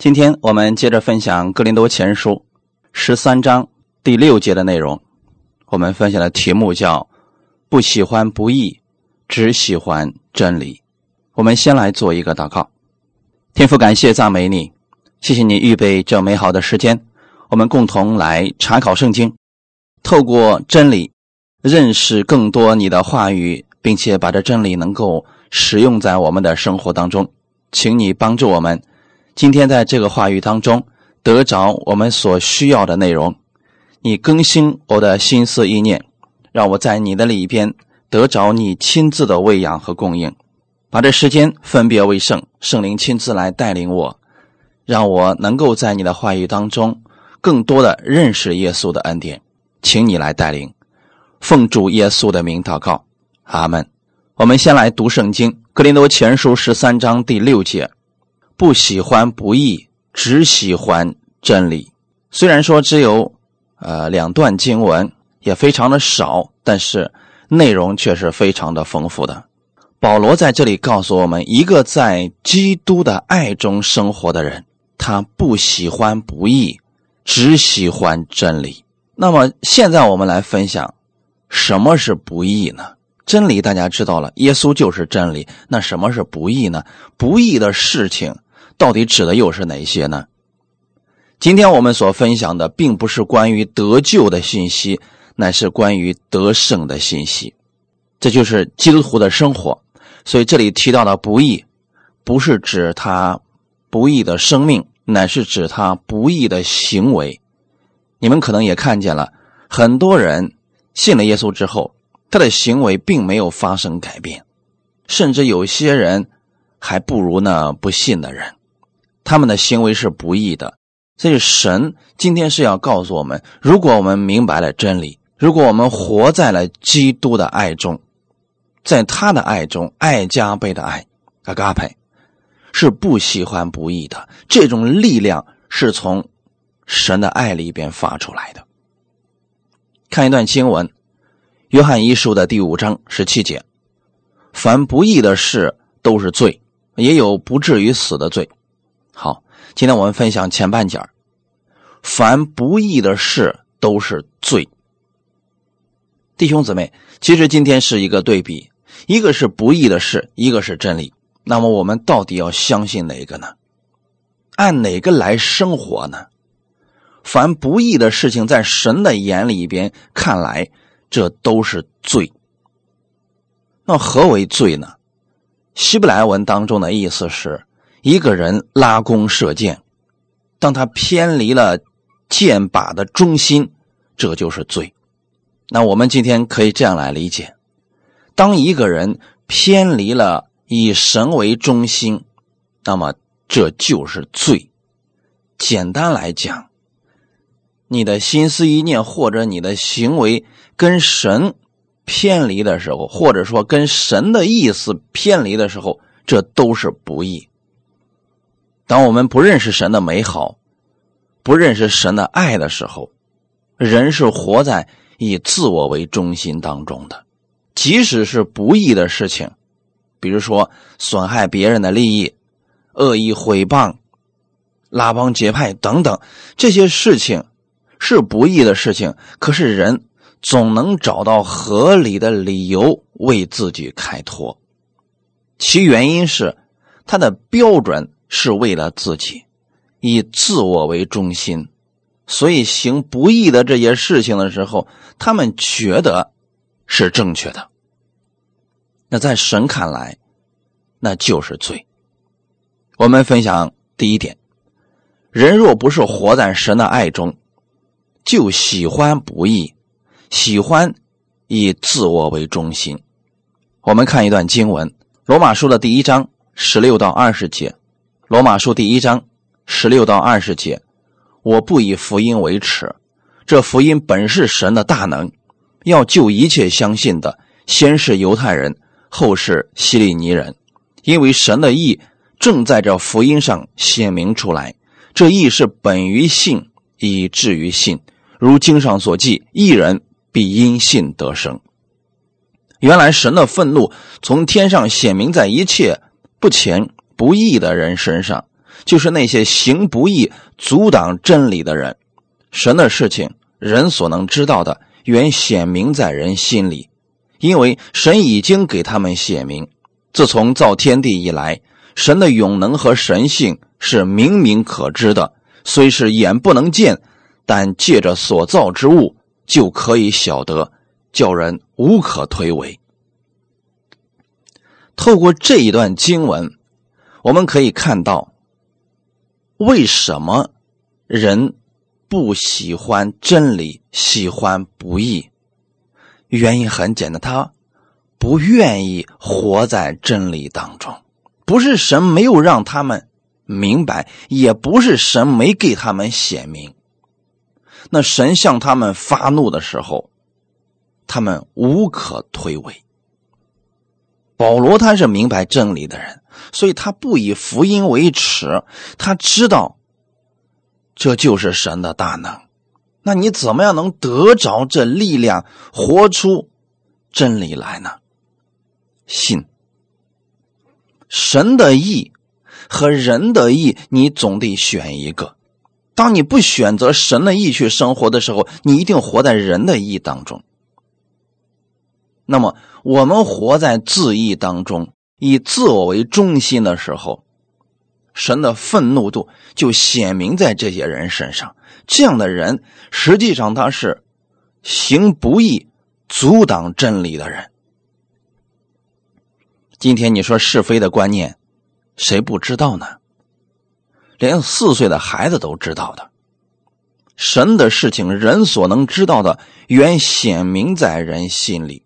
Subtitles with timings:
[0.00, 2.30] 今天我们接着分享《哥林多前书》
[2.90, 3.68] 十三章
[4.02, 4.98] 第六节的内容。
[5.66, 7.06] 我们分享的题目叫
[7.68, 8.80] “不喜欢不义，
[9.28, 10.80] 只喜欢真理”。
[11.36, 12.70] 我们先来做一个祷告。
[13.52, 14.72] 天父，感谢赞美你，
[15.20, 17.04] 谢谢你预备这美好的时间，
[17.50, 19.34] 我们共同来查考圣经，
[20.02, 21.12] 透过真理
[21.60, 27.30] 认识更多你的话语，并且把这真理能够使用在我们的生活当中。
[27.70, 28.80] 请你帮助我们。
[29.40, 30.84] 今天在这个话语当中
[31.22, 33.36] 得着我们所需要的内容，
[34.02, 36.04] 你更新我的心思意念，
[36.52, 37.72] 让我在你的里边
[38.10, 40.30] 得着你亲自的喂养和供应，
[40.90, 44.18] 把这时间分别为圣，圣灵亲自来带领我，
[44.84, 47.00] 让我能够在你的话语当中
[47.40, 49.40] 更多的认识耶稣的恩典，
[49.80, 50.74] 请你来带领，
[51.40, 53.06] 奉主耶稣的名祷告，
[53.44, 53.88] 阿门。
[54.34, 57.90] 我们先来读圣经《格林多前书》十三章第六节。
[58.60, 61.92] 不喜欢不义，只喜欢真理。
[62.30, 63.32] 虽然说只有
[63.78, 67.10] 呃两段经文，也非常的少，但是
[67.48, 69.44] 内容却是非常的丰富的。
[69.98, 74.66] 保罗在这里告诉我们，一个在基督的爱中生活的人，
[74.98, 76.80] 他不喜欢不义，
[77.24, 78.84] 只喜欢真理。
[79.14, 80.92] 那么现在我们来分享，
[81.48, 82.84] 什么是不义呢？
[83.24, 85.48] 真理大家知道了，耶稣就是真理。
[85.68, 86.84] 那什么是不义呢？
[87.16, 88.36] 不义的事情。
[88.80, 90.24] 到底指的又是哪些呢？
[91.38, 94.98] 今天我们所分享的并不是关于得救的信息，
[95.36, 97.52] 乃是关于得胜的信息。
[98.20, 99.82] 这就是基督徒的生活。
[100.24, 101.66] 所以这里提到的不义，
[102.24, 103.38] 不是指他
[103.90, 107.38] 不义的生命，乃是指他不义的行为。
[108.18, 109.34] 你们可能也看见了，
[109.68, 110.54] 很多人
[110.94, 111.94] 信了耶稣之后，
[112.30, 114.46] 他的行为并没有发生改变，
[115.06, 116.30] 甚至有些人
[116.78, 118.54] 还不如那不信的人。
[119.24, 120.78] 他们的行为是不义的，
[121.16, 128.00] 所以神今天是要告诉我们：如果我们明白了真理，如果我们活在了基督的爱中，
[128.82, 131.06] 在他的爱中，爱加倍的爱，
[131.44, 131.96] 阿嘎佩，
[132.72, 134.28] 是不喜欢不义的。
[134.48, 136.28] 这种力量是从
[136.86, 138.66] 神的爱里边发出来的。
[140.08, 140.88] 看一段经文，
[141.68, 143.62] 《约翰一书》的第五章十七节：
[144.52, 146.60] 凡不义的事都是罪，
[146.96, 148.48] 也有不至于死的罪。
[149.22, 149.42] 好，
[149.74, 150.98] 今天我们分享前半节
[152.02, 154.66] 凡不义的事都是罪。
[156.38, 158.70] 弟兄姊妹，其实今天是一个对比，
[159.06, 161.12] 一个是不义的事，一个是真理。
[161.44, 163.48] 那么我们到底要相信哪个呢？
[164.56, 166.28] 按哪个来生活呢？
[167.22, 170.70] 凡不义的事情，在神的眼里边看来，
[171.10, 172.32] 这都是罪。
[173.84, 174.94] 那何为罪呢？
[175.74, 177.66] 希伯来文当中的意思是。
[178.02, 179.82] 一个人拉弓射箭，
[180.58, 181.80] 当他偏离了
[182.28, 183.72] 箭靶的中心，
[184.16, 184.94] 这就是罪。
[185.68, 187.54] 那我们今天可以这样来理解：
[188.34, 192.24] 当一个人偏离了以神为中心，
[192.84, 193.14] 那么
[193.48, 194.70] 这就是罪。
[195.58, 196.68] 简单来讲，
[197.86, 201.54] 你的心思意念或者你的行为跟神
[202.06, 207.49] 偏离的时候，或者说跟神的意思偏离的时候，这都是不义。
[208.90, 210.58] 当我们不认识神的美好，
[211.44, 213.12] 不认识神的爱的时候，
[213.76, 217.24] 人是活在以自我为中心当中的。
[217.76, 219.52] 即使是不义的事情，
[220.18, 222.34] 比如说损害别人的利益、
[222.92, 223.94] 恶意毁谤、
[224.88, 226.18] 拉帮结派等等，
[226.56, 227.44] 这些事情
[228.00, 229.14] 是不义的事情。
[229.38, 230.02] 可是人
[230.42, 234.58] 总能找到合理的理由为自己开脱，
[235.60, 236.58] 其原因是
[237.06, 238.10] 他的标准。
[238.30, 239.44] 是为了自己，
[239.98, 241.68] 以自我为中心，
[242.28, 244.86] 所以行不义的这些事情的时候，
[245.18, 246.30] 他们觉得
[246.86, 247.68] 是正确的。
[249.08, 250.16] 那在神看来，
[251.00, 251.86] 那就是罪。
[252.96, 254.38] 我们分享第一点：
[255.32, 257.36] 人若不是活在神的爱中，
[258.24, 259.74] 就喜欢不义，
[260.30, 260.94] 喜欢
[261.48, 263.02] 以自我为中心。
[263.80, 264.88] 我们看一段经文，
[265.26, 267.74] 《罗马书》的第一章十六到二十节。
[268.30, 269.24] 罗马书第一章
[269.66, 270.82] 十六到二十节，
[271.42, 272.94] 我不以福音为耻，
[273.44, 275.32] 这福音本是神的大能，
[275.82, 278.76] 要救一切相信的，先是犹太人，
[279.08, 280.54] 后是希利尼人，
[281.02, 281.98] 因为神的意
[282.38, 284.76] 正在这福音上显明出来。
[285.12, 287.98] 这意是本于信，以至于信，
[288.38, 291.60] 如经上所记：一人必因信得生。
[292.78, 293.90] 原来神的愤怒
[294.22, 296.00] 从天上显明在一切
[296.38, 296.90] 不前。
[297.20, 298.46] 不义的人身上，
[298.86, 301.98] 就是那些行不义、阻挡真理的人。
[302.50, 306.88] 神的事情，人所能知道的，原显明在人心里，
[307.38, 309.68] 因为神已经给他们显明。
[310.14, 311.60] 自从造天地以来，
[311.94, 317.02] 神的永能和神性是明明可知的，虽是眼不能见，
[317.44, 319.14] 但借着所造之物
[319.44, 320.72] 就可以晓得，
[321.12, 322.78] 叫人无可推诿。
[324.96, 326.54] 透过这一段经文，
[327.22, 328.32] 我们可以看到，
[329.56, 330.50] 为什么
[331.06, 331.54] 人
[332.08, 335.30] 不喜欢真理，喜欢不义？
[336.28, 337.52] 原因很简单，他
[338.18, 340.94] 不愿意活在真理当中。
[341.44, 343.08] 不是神没有让他们
[343.44, 346.74] 明白，也不是神没给他们显明。
[347.90, 350.10] 那神向他们发怒的时候，
[351.06, 352.76] 他们无可推诿。
[354.40, 358.62] 保罗他是明白真理的人，所以他不以福音为耻，
[358.96, 359.76] 他知道
[360.94, 362.40] 这就是神的大能。
[363.02, 365.44] 那你怎么样能得着这力量，
[365.74, 366.48] 活出
[367.12, 367.96] 真理来呢？
[369.06, 369.44] 信
[371.10, 372.12] 神的意
[372.66, 375.36] 和人的意，你总得选一个。
[375.94, 380.42] 当你不选择神的意去生活的时候，你一定活在人的意当中。
[382.32, 382.54] 那么，
[382.84, 387.24] 我们活在自意当中，以自我为中心的时候，
[388.14, 391.56] 神的愤怒度就显明在这些人身上。
[391.88, 392.62] 这样的人，
[392.92, 394.04] 实际上他是
[394.62, 395.66] 行不义、
[396.08, 397.50] 阻挡真理的人。
[399.76, 401.36] 今天你说是非的观念，
[401.96, 402.98] 谁不知道呢？
[404.18, 406.12] 连四岁的孩子都知道的。
[407.16, 411.82] 神的事情，人所能知道的，原显明在人心里。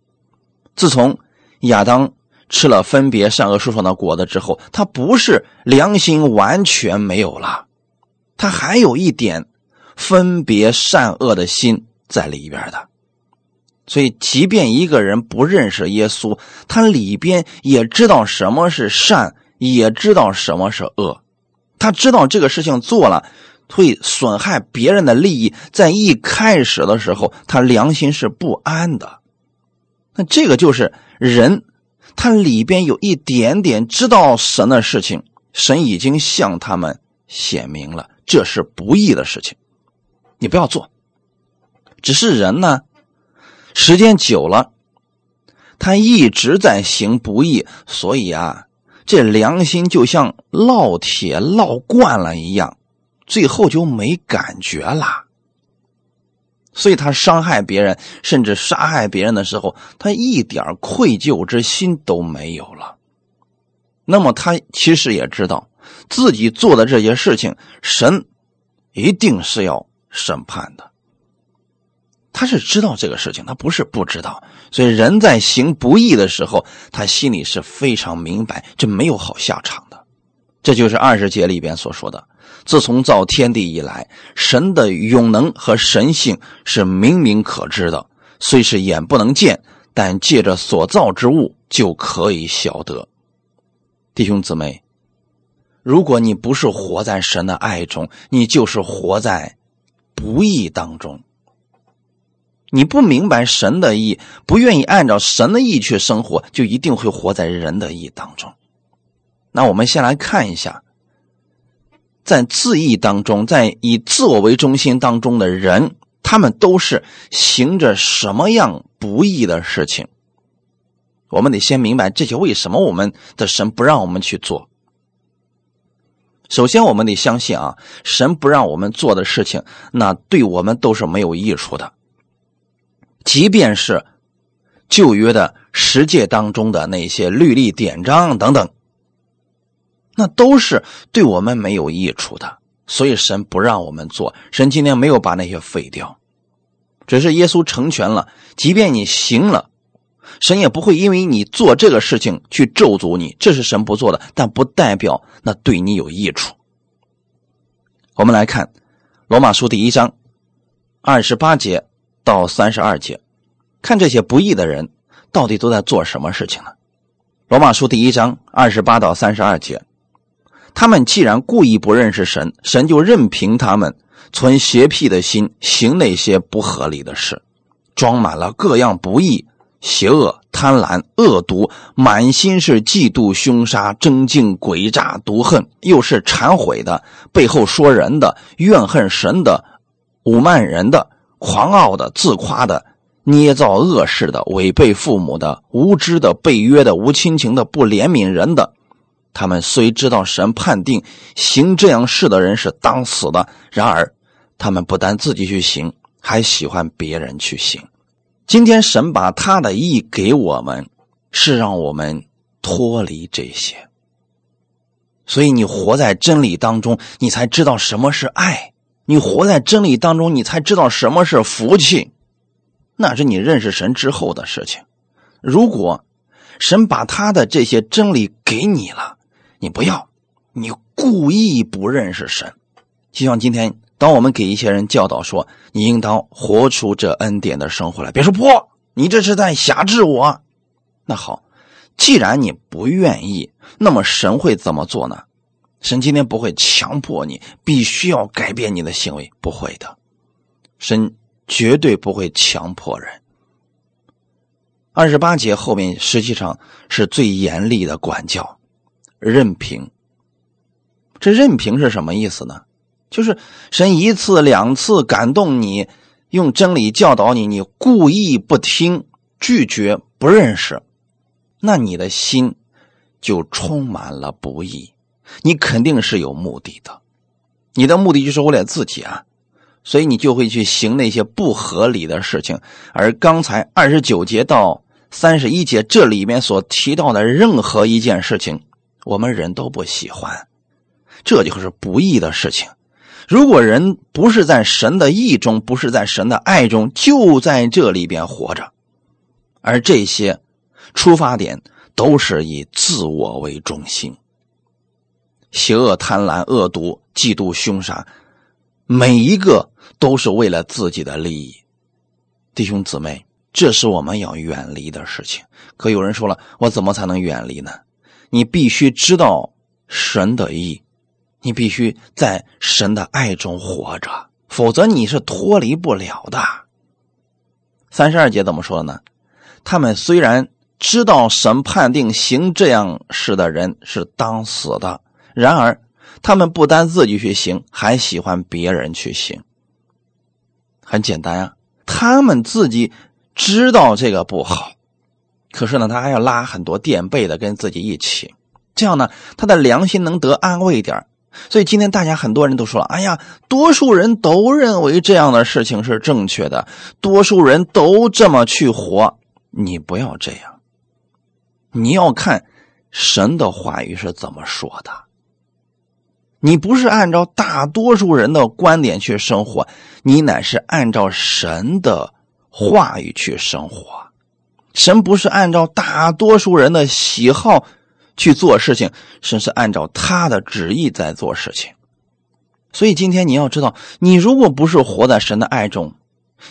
[0.76, 1.19] 自从
[1.61, 2.12] 亚当
[2.49, 7.67] 吃了分别善恶树上的果子之后，他不是良心完全没有了，
[8.37, 9.47] 他还有一点
[9.97, 12.88] 分别善恶的心在里边的。
[13.87, 16.38] 所以，即便一个人不认识耶稣，
[16.69, 21.20] 他里边也知道什么是善，也知道什么是恶。
[21.79, 23.29] 他知道这个事情做了
[23.69, 29.19] 会损害别人的利益，在一开始的时候，他良心是不安的。
[30.15, 31.65] 那这个就是人，
[32.17, 35.23] 他里边有一点点知道神的事情，
[35.53, 39.57] 神已经向他们显明了，这是不义的事情，
[40.39, 40.91] 你不要做。
[42.01, 42.83] 只是人呢，
[43.75, 44.73] 时间久了，
[45.79, 48.67] 他一直在行不义，所以啊，
[49.07, 52.77] 这良心就像烙铁烙惯了一样，
[53.27, 55.24] 最后就没感觉了。
[56.75, 62.97] 所以他伤害别人，甚至杀害别人的时候，他一点愧疚之心都没有了。
[64.05, 65.69] 那么他其实也知道
[66.11, 68.26] 自己做的这些事情，神
[68.93, 70.91] 一定是要审判的。
[72.32, 74.43] 他是知道这个事情，他不是不知道。
[74.73, 80.05] 所以人在行不义的时候，他心里是非常明白，这没有好下场的。
[80.61, 82.27] 这就是二十节里边所说的。
[82.65, 88.07] 自从造天地以来，神的永能和神性是明明可知的，
[88.41, 89.63] 虽是眼不能见，
[89.93, 93.09] 但借着所造之物就可以晓得。
[94.15, 94.83] 弟兄姊妹，
[95.83, 99.56] 如果你不是活在神的爱中，你就是活在
[100.15, 101.21] 不义当中。
[102.71, 108.55] 你不明白神的意，不愿意按照神的意去生活，就一定会活在人的意当中。
[109.53, 110.83] 那我们先来看一下。
[112.25, 120.09] 在自义当中，在以自我为中心当中的人，他们都是行着什么样不义的事情？
[121.29, 124.69] 我们得先明白这些为什么我们的神不让我们去做。
[126.49, 129.63] 首先，我们得相信啊，神不让我们做的事情，
[129.93, 131.93] 那对我们都是没有益处的。
[133.25, 134.05] 即便是
[134.89, 138.71] 旧约的十诫当中的那些律例典章等等。
[140.17, 144.35] 那都是对我们没有益处的，所以神不让我们做。
[144.53, 146.19] 神今天没有把那些废掉，
[147.06, 148.29] 只是耶稣成全了。
[148.56, 149.71] 即便你行了，
[150.41, 153.37] 神也不会因为你做这个事情去咒诅你。
[153.41, 156.55] 这是神不做的，但不代表那对你有益处。
[158.15, 158.71] 我们来看
[159.27, 160.15] 罗马书第一章
[161.01, 161.85] 二十八节
[162.23, 163.21] 到三十二节，
[163.83, 164.91] 看这些不义的人
[165.33, 166.71] 到底都在做什么事情呢？
[167.49, 169.83] 罗马书第一章二十八到三十二节。
[170.75, 173.95] 他们既然故意不认识神，神就任凭他们
[174.33, 177.43] 存邪僻的心，行那些不合理的事，
[177.95, 179.47] 装满了各样不义，
[179.81, 189.65] 邪恶、贪婪、恶毒，满心是嫉妒、凶杀、争竞、诡诈、毒恨，又是忏悔的，背后说人的，怨恨神的，
[190.25, 192.85] 侮慢人的，狂傲的，自夸的，
[193.23, 198.73] 捏造恶事的，违背父母的，无知的，背约的，无亲情的，不怜悯人的。
[199.34, 201.03] 他们虽知道神判定
[201.34, 204.14] 行这样事的人是当死的，然而
[204.56, 207.82] 他们不但自己去行，还喜欢别人去行。
[208.46, 210.88] 今天神把他的意给我们，
[211.32, 212.24] 是让我们
[212.62, 213.88] 脱离这些。
[215.26, 218.72] 所以你活在真理当中，你才知道什么是爱；
[219.06, 222.12] 你活在真理当中，你才知道什么是福气。
[222.96, 224.82] 那是你认识神之后的事情。
[225.41, 226.05] 如果
[226.60, 229.17] 神把他的这些真理给你了，
[229.58, 230.08] 你不要，
[230.53, 232.55] 你故意不认识神，
[233.13, 233.75] 就像今天。
[233.96, 238.44] 当我们给一些人教导说，你应当活出这恩典的生活来，别说不，
[238.93, 240.43] 你这是在辖制我。
[241.06, 241.44] 那好，
[241.96, 245.23] 既然你不愿意，那么神会怎么做呢？
[245.81, 249.96] 神今天不会强迫你必须要改变你的行为，不会的，
[250.79, 251.15] 神
[251.46, 253.08] 绝对不会强迫人。
[254.93, 256.58] 二十八节后面实际上
[256.89, 258.58] 是最严厉的管教，
[259.19, 259.91] 任凭。
[261.21, 262.63] 这任凭是什么意思呢？
[263.11, 263.39] 就是
[263.71, 265.89] 神一次两次感动你，
[266.31, 269.05] 用真理教导你，你故意不听、
[269.39, 270.83] 拒绝、不认识，
[271.61, 272.56] 那你的心
[273.21, 274.93] 就充满了不义。
[275.43, 277.01] 你肯定是有目的的，
[277.75, 279.25] 你的目的就是为了自己啊，
[279.85, 282.61] 所以你就会去行那些不合理的事情。
[282.93, 288.61] 而刚才二十九节到三十一节这里面所提到的任何一件事情，
[289.05, 290.49] 我们人都不喜欢，
[291.23, 292.69] 这就是不义的事情。
[293.29, 298.73] 如果人不是在神的意中，不是在神的爱中，就在这里边活着，
[299.63, 300.41] 而这些
[300.93, 301.63] 出发点
[301.94, 304.17] 都是以自我为中心，
[305.53, 308.06] 邪恶、贪婪、恶毒、嫉妒、凶杀，
[308.87, 311.55] 每一个都是为了自己的利益。
[312.55, 315.43] 弟兄姊妹，这是我们要远离的事情。
[315.79, 317.73] 可有人说了，我怎么才能远离呢？
[318.34, 319.53] 你必须知道
[319.86, 320.82] 神的意。
[321.41, 324.10] 你必须在神的爱中活着，
[324.48, 326.43] 否则你是脱离不了的。
[327.91, 329.03] 三十二节怎么说呢？
[329.62, 330.48] 他们虽然
[330.81, 335.03] 知道神判定行这样事的人是当死的，
[335.34, 335.81] 然而
[336.22, 339.44] 他们不单自己去行，还喜欢别人去行。
[340.82, 341.55] 很简单啊，
[341.86, 342.91] 他们自己
[343.34, 344.72] 知道这个不好，
[345.55, 348.34] 可是呢，他还要拉很多垫背的跟自己一起，
[348.75, 351.06] 这样呢，他的良心能得安慰一点。
[351.49, 356.67] 所以今天大家很多人都说了：“哎呀，多数人都认为这样的事情是正确的，
[357.01, 359.17] 多数人都这么去活。”
[359.51, 360.61] 你不要这样，
[361.70, 362.44] 你要看
[362.91, 364.91] 神的话语是怎么说的。
[366.41, 369.67] 你不是按照大多数人的观点去生活，
[370.03, 372.13] 你乃是按照神的
[372.51, 374.05] 话语去生活。
[374.75, 377.65] 神不是按照大多数人的喜好。
[378.17, 381.73] 去做事情，神是按照他的旨意在做事情。
[382.73, 385.95] 所以今天你要知道，你如果不是活在神的爱中，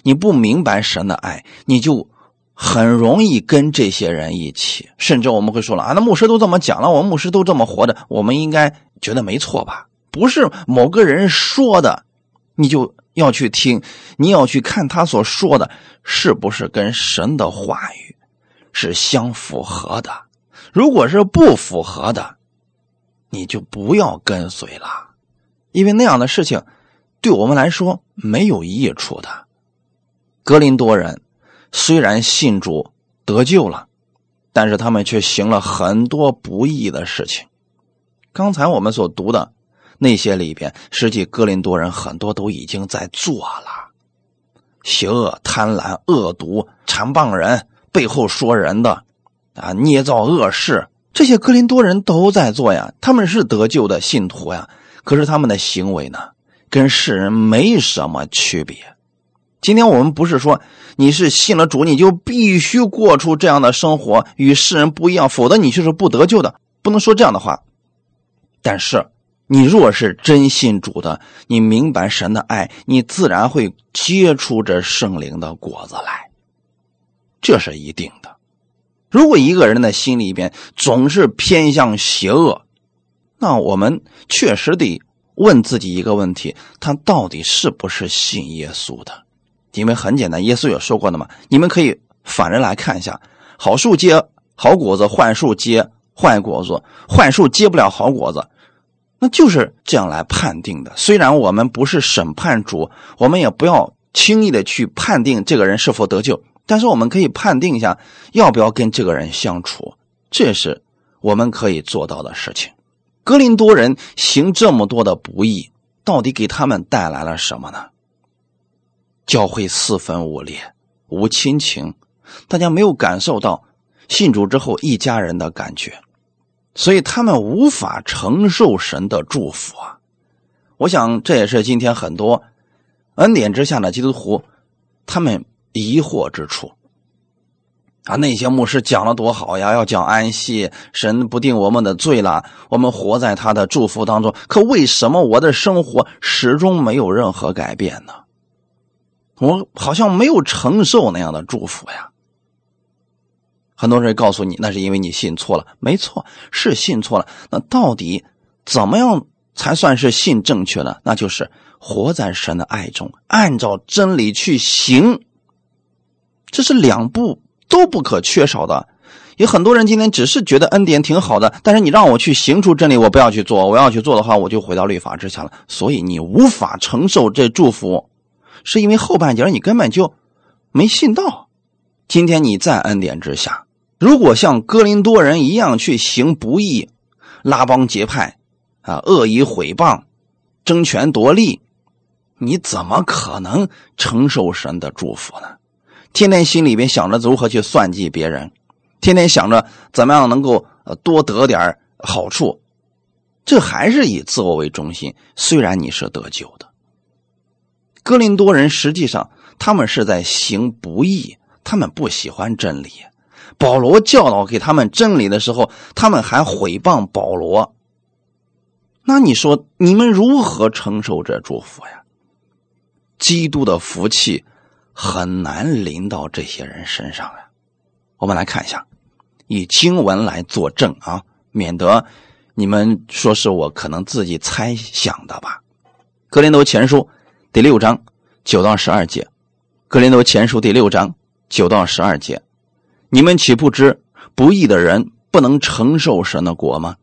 [0.01, 2.09] 你不明白神的爱，你就
[2.53, 4.89] 很容易跟这些人一起。
[4.97, 9.87] 甚至我们会说了啊，那牧师都这么讲了，我们牧师都这么活着，我们应该觉得没错吧？
[10.11, 12.03] 不是某个人说的，
[12.55, 13.81] 你就要去听，
[14.17, 15.71] 你要去看他所说的
[16.03, 18.12] 是不是跟神的话语
[18.73, 20.11] 是相符合的。
[20.73, 22.35] 如果是不符合的，
[23.29, 25.11] 你就不要跟随了，
[25.71, 26.63] 因为那样的事情
[27.21, 29.45] 对我们来说没有益处的。
[30.43, 31.21] 格林多人
[31.71, 32.91] 虽然信主
[33.23, 33.87] 得救了，
[34.51, 37.47] 但是他们却行了很多不义的事情。
[38.33, 39.53] 刚才我们所读的
[39.99, 43.91] 那些里边，实际格林多人很多都已经在做了，
[44.83, 49.03] 邪恶、贪婪、恶毒、残谤人，背后说人的。
[49.55, 49.71] 啊！
[49.73, 52.91] 捏造恶事，这些格林多人都在做呀。
[53.01, 54.67] 他们是得救的信徒呀，
[55.03, 56.29] 可是他们的行为呢，
[56.71, 58.77] 跟世人没什么区别。
[59.61, 60.59] 今天我们不是说
[60.95, 66.55] 你是信了主，你就必须过出这样的生活，与世人不一样，否则你就是不得救的。
[66.81, 67.59] 不能说这样的话。
[68.63, 69.05] 但是
[69.45, 76.31] 你若是真信主的，你明白神的爱，你自然会结出这圣灵的果子来，
[77.43, 78.37] 这是一定的。
[79.11, 82.63] 如果一个人的心里边总是偏向邪恶，
[83.37, 84.99] 那我们确实得
[85.35, 89.11] 问自己一个问题：他到底是不是信耶稣的？
[89.73, 93.19] 因为很简单，耶稣有说过的嘛，你们可以反着来看一下，
[93.57, 94.23] 好树结
[94.55, 98.47] 好果子，坏树结坏果子，坏树结不了好果子，
[99.19, 100.93] 那就是这样来判定的。
[100.95, 107.99] 虽然我们不是审判主，我们也不要轻易的去判定这个人是否得救，但是我们可以判定一下
[108.31, 109.95] 要不要跟这个人相处，
[110.31, 110.81] 这是
[111.21, 112.71] 我们可以做到的事情。
[113.23, 115.71] 格林多人行这么多的不义，
[116.03, 117.85] 到底给他们带来了什么呢？
[119.25, 120.73] 教会四分五裂，
[121.07, 121.93] 无亲情，
[122.49, 123.63] 大家没有感受到
[124.09, 126.01] 信主之后一家人的感觉，
[126.75, 129.99] 所以他们无法承受神的祝福啊！
[130.75, 132.43] 我想这也是今天很多
[133.15, 134.43] 恩典之下的基督徒
[135.05, 136.71] 他们疑惑之处
[138.05, 138.15] 啊！
[138.15, 144.35] 那些牧师讲的多好呀，要讲安息，神不定我们的罪了，我们活在他的祝福当中。
[144.47, 148.13] 可为什么我的生活始终没有任何改变呢？
[149.39, 152.11] 我好像没有承受那样的祝福呀。
[153.75, 155.75] 很多人告诉你，那是因为你信错了。
[155.79, 157.27] 没错，是信错了。
[157.49, 158.23] 那到底
[158.65, 159.25] 怎么样
[159.55, 160.97] 才算是信正确呢？
[161.03, 161.49] 那就是
[161.79, 165.21] 活在神的爱中，按照真理去行。
[166.53, 168.87] 这是两步都不可缺少的。
[169.37, 173.67] 有很多人今天只是觉得恩典挺好的，但是你让我去行出真理，我不要去做。
[173.67, 175.51] 我要去做的话，我就回到律法之下了。
[175.67, 178.07] 所以你无法承受这祝福。
[178.63, 180.13] 是因为后半截你根本就
[180.71, 181.49] 没信到。
[182.07, 183.65] 今天你在恩典之下，
[183.97, 186.89] 如果像哥林多人一样去行不义、
[187.41, 188.37] 拉帮结派
[188.81, 190.03] 啊、恶意毁谤、
[190.63, 191.61] 争权夺利，
[192.37, 193.67] 你怎么可能
[193.97, 195.47] 承受神的祝福呢？
[196.13, 198.51] 天天心里边想着如何去算计别人，
[199.01, 202.61] 天天想着怎么样能够呃多得点好处，
[203.43, 205.15] 这还是以自我为中心。
[205.35, 206.69] 虽然你是得救的。
[208.03, 212.89] 哥林多人实际上，他们是在行不义，他们不喜欢真理。
[213.57, 217.73] 保罗教导给他们真理的时候，他们还毁谤保罗。
[219.05, 222.03] 那你说，你们如何承受这祝福呀？
[223.19, 224.43] 基督的福气
[224.93, 227.49] 很难临到这些人身上呀。
[228.17, 228.85] 我们来看一下，
[229.47, 232.05] 以经文来作证啊，免得
[232.53, 235.61] 你们说是我可能自己猜想的吧。
[236.29, 237.09] 哥林多前书。
[237.51, 238.01] 第六章
[238.43, 239.21] 九到十二节，
[239.87, 241.13] 《格林多前书》第六章
[241.49, 242.41] 九到十二节，
[243.09, 244.01] 你们岂不知
[244.33, 246.95] 不义的人不能承受神的国吗？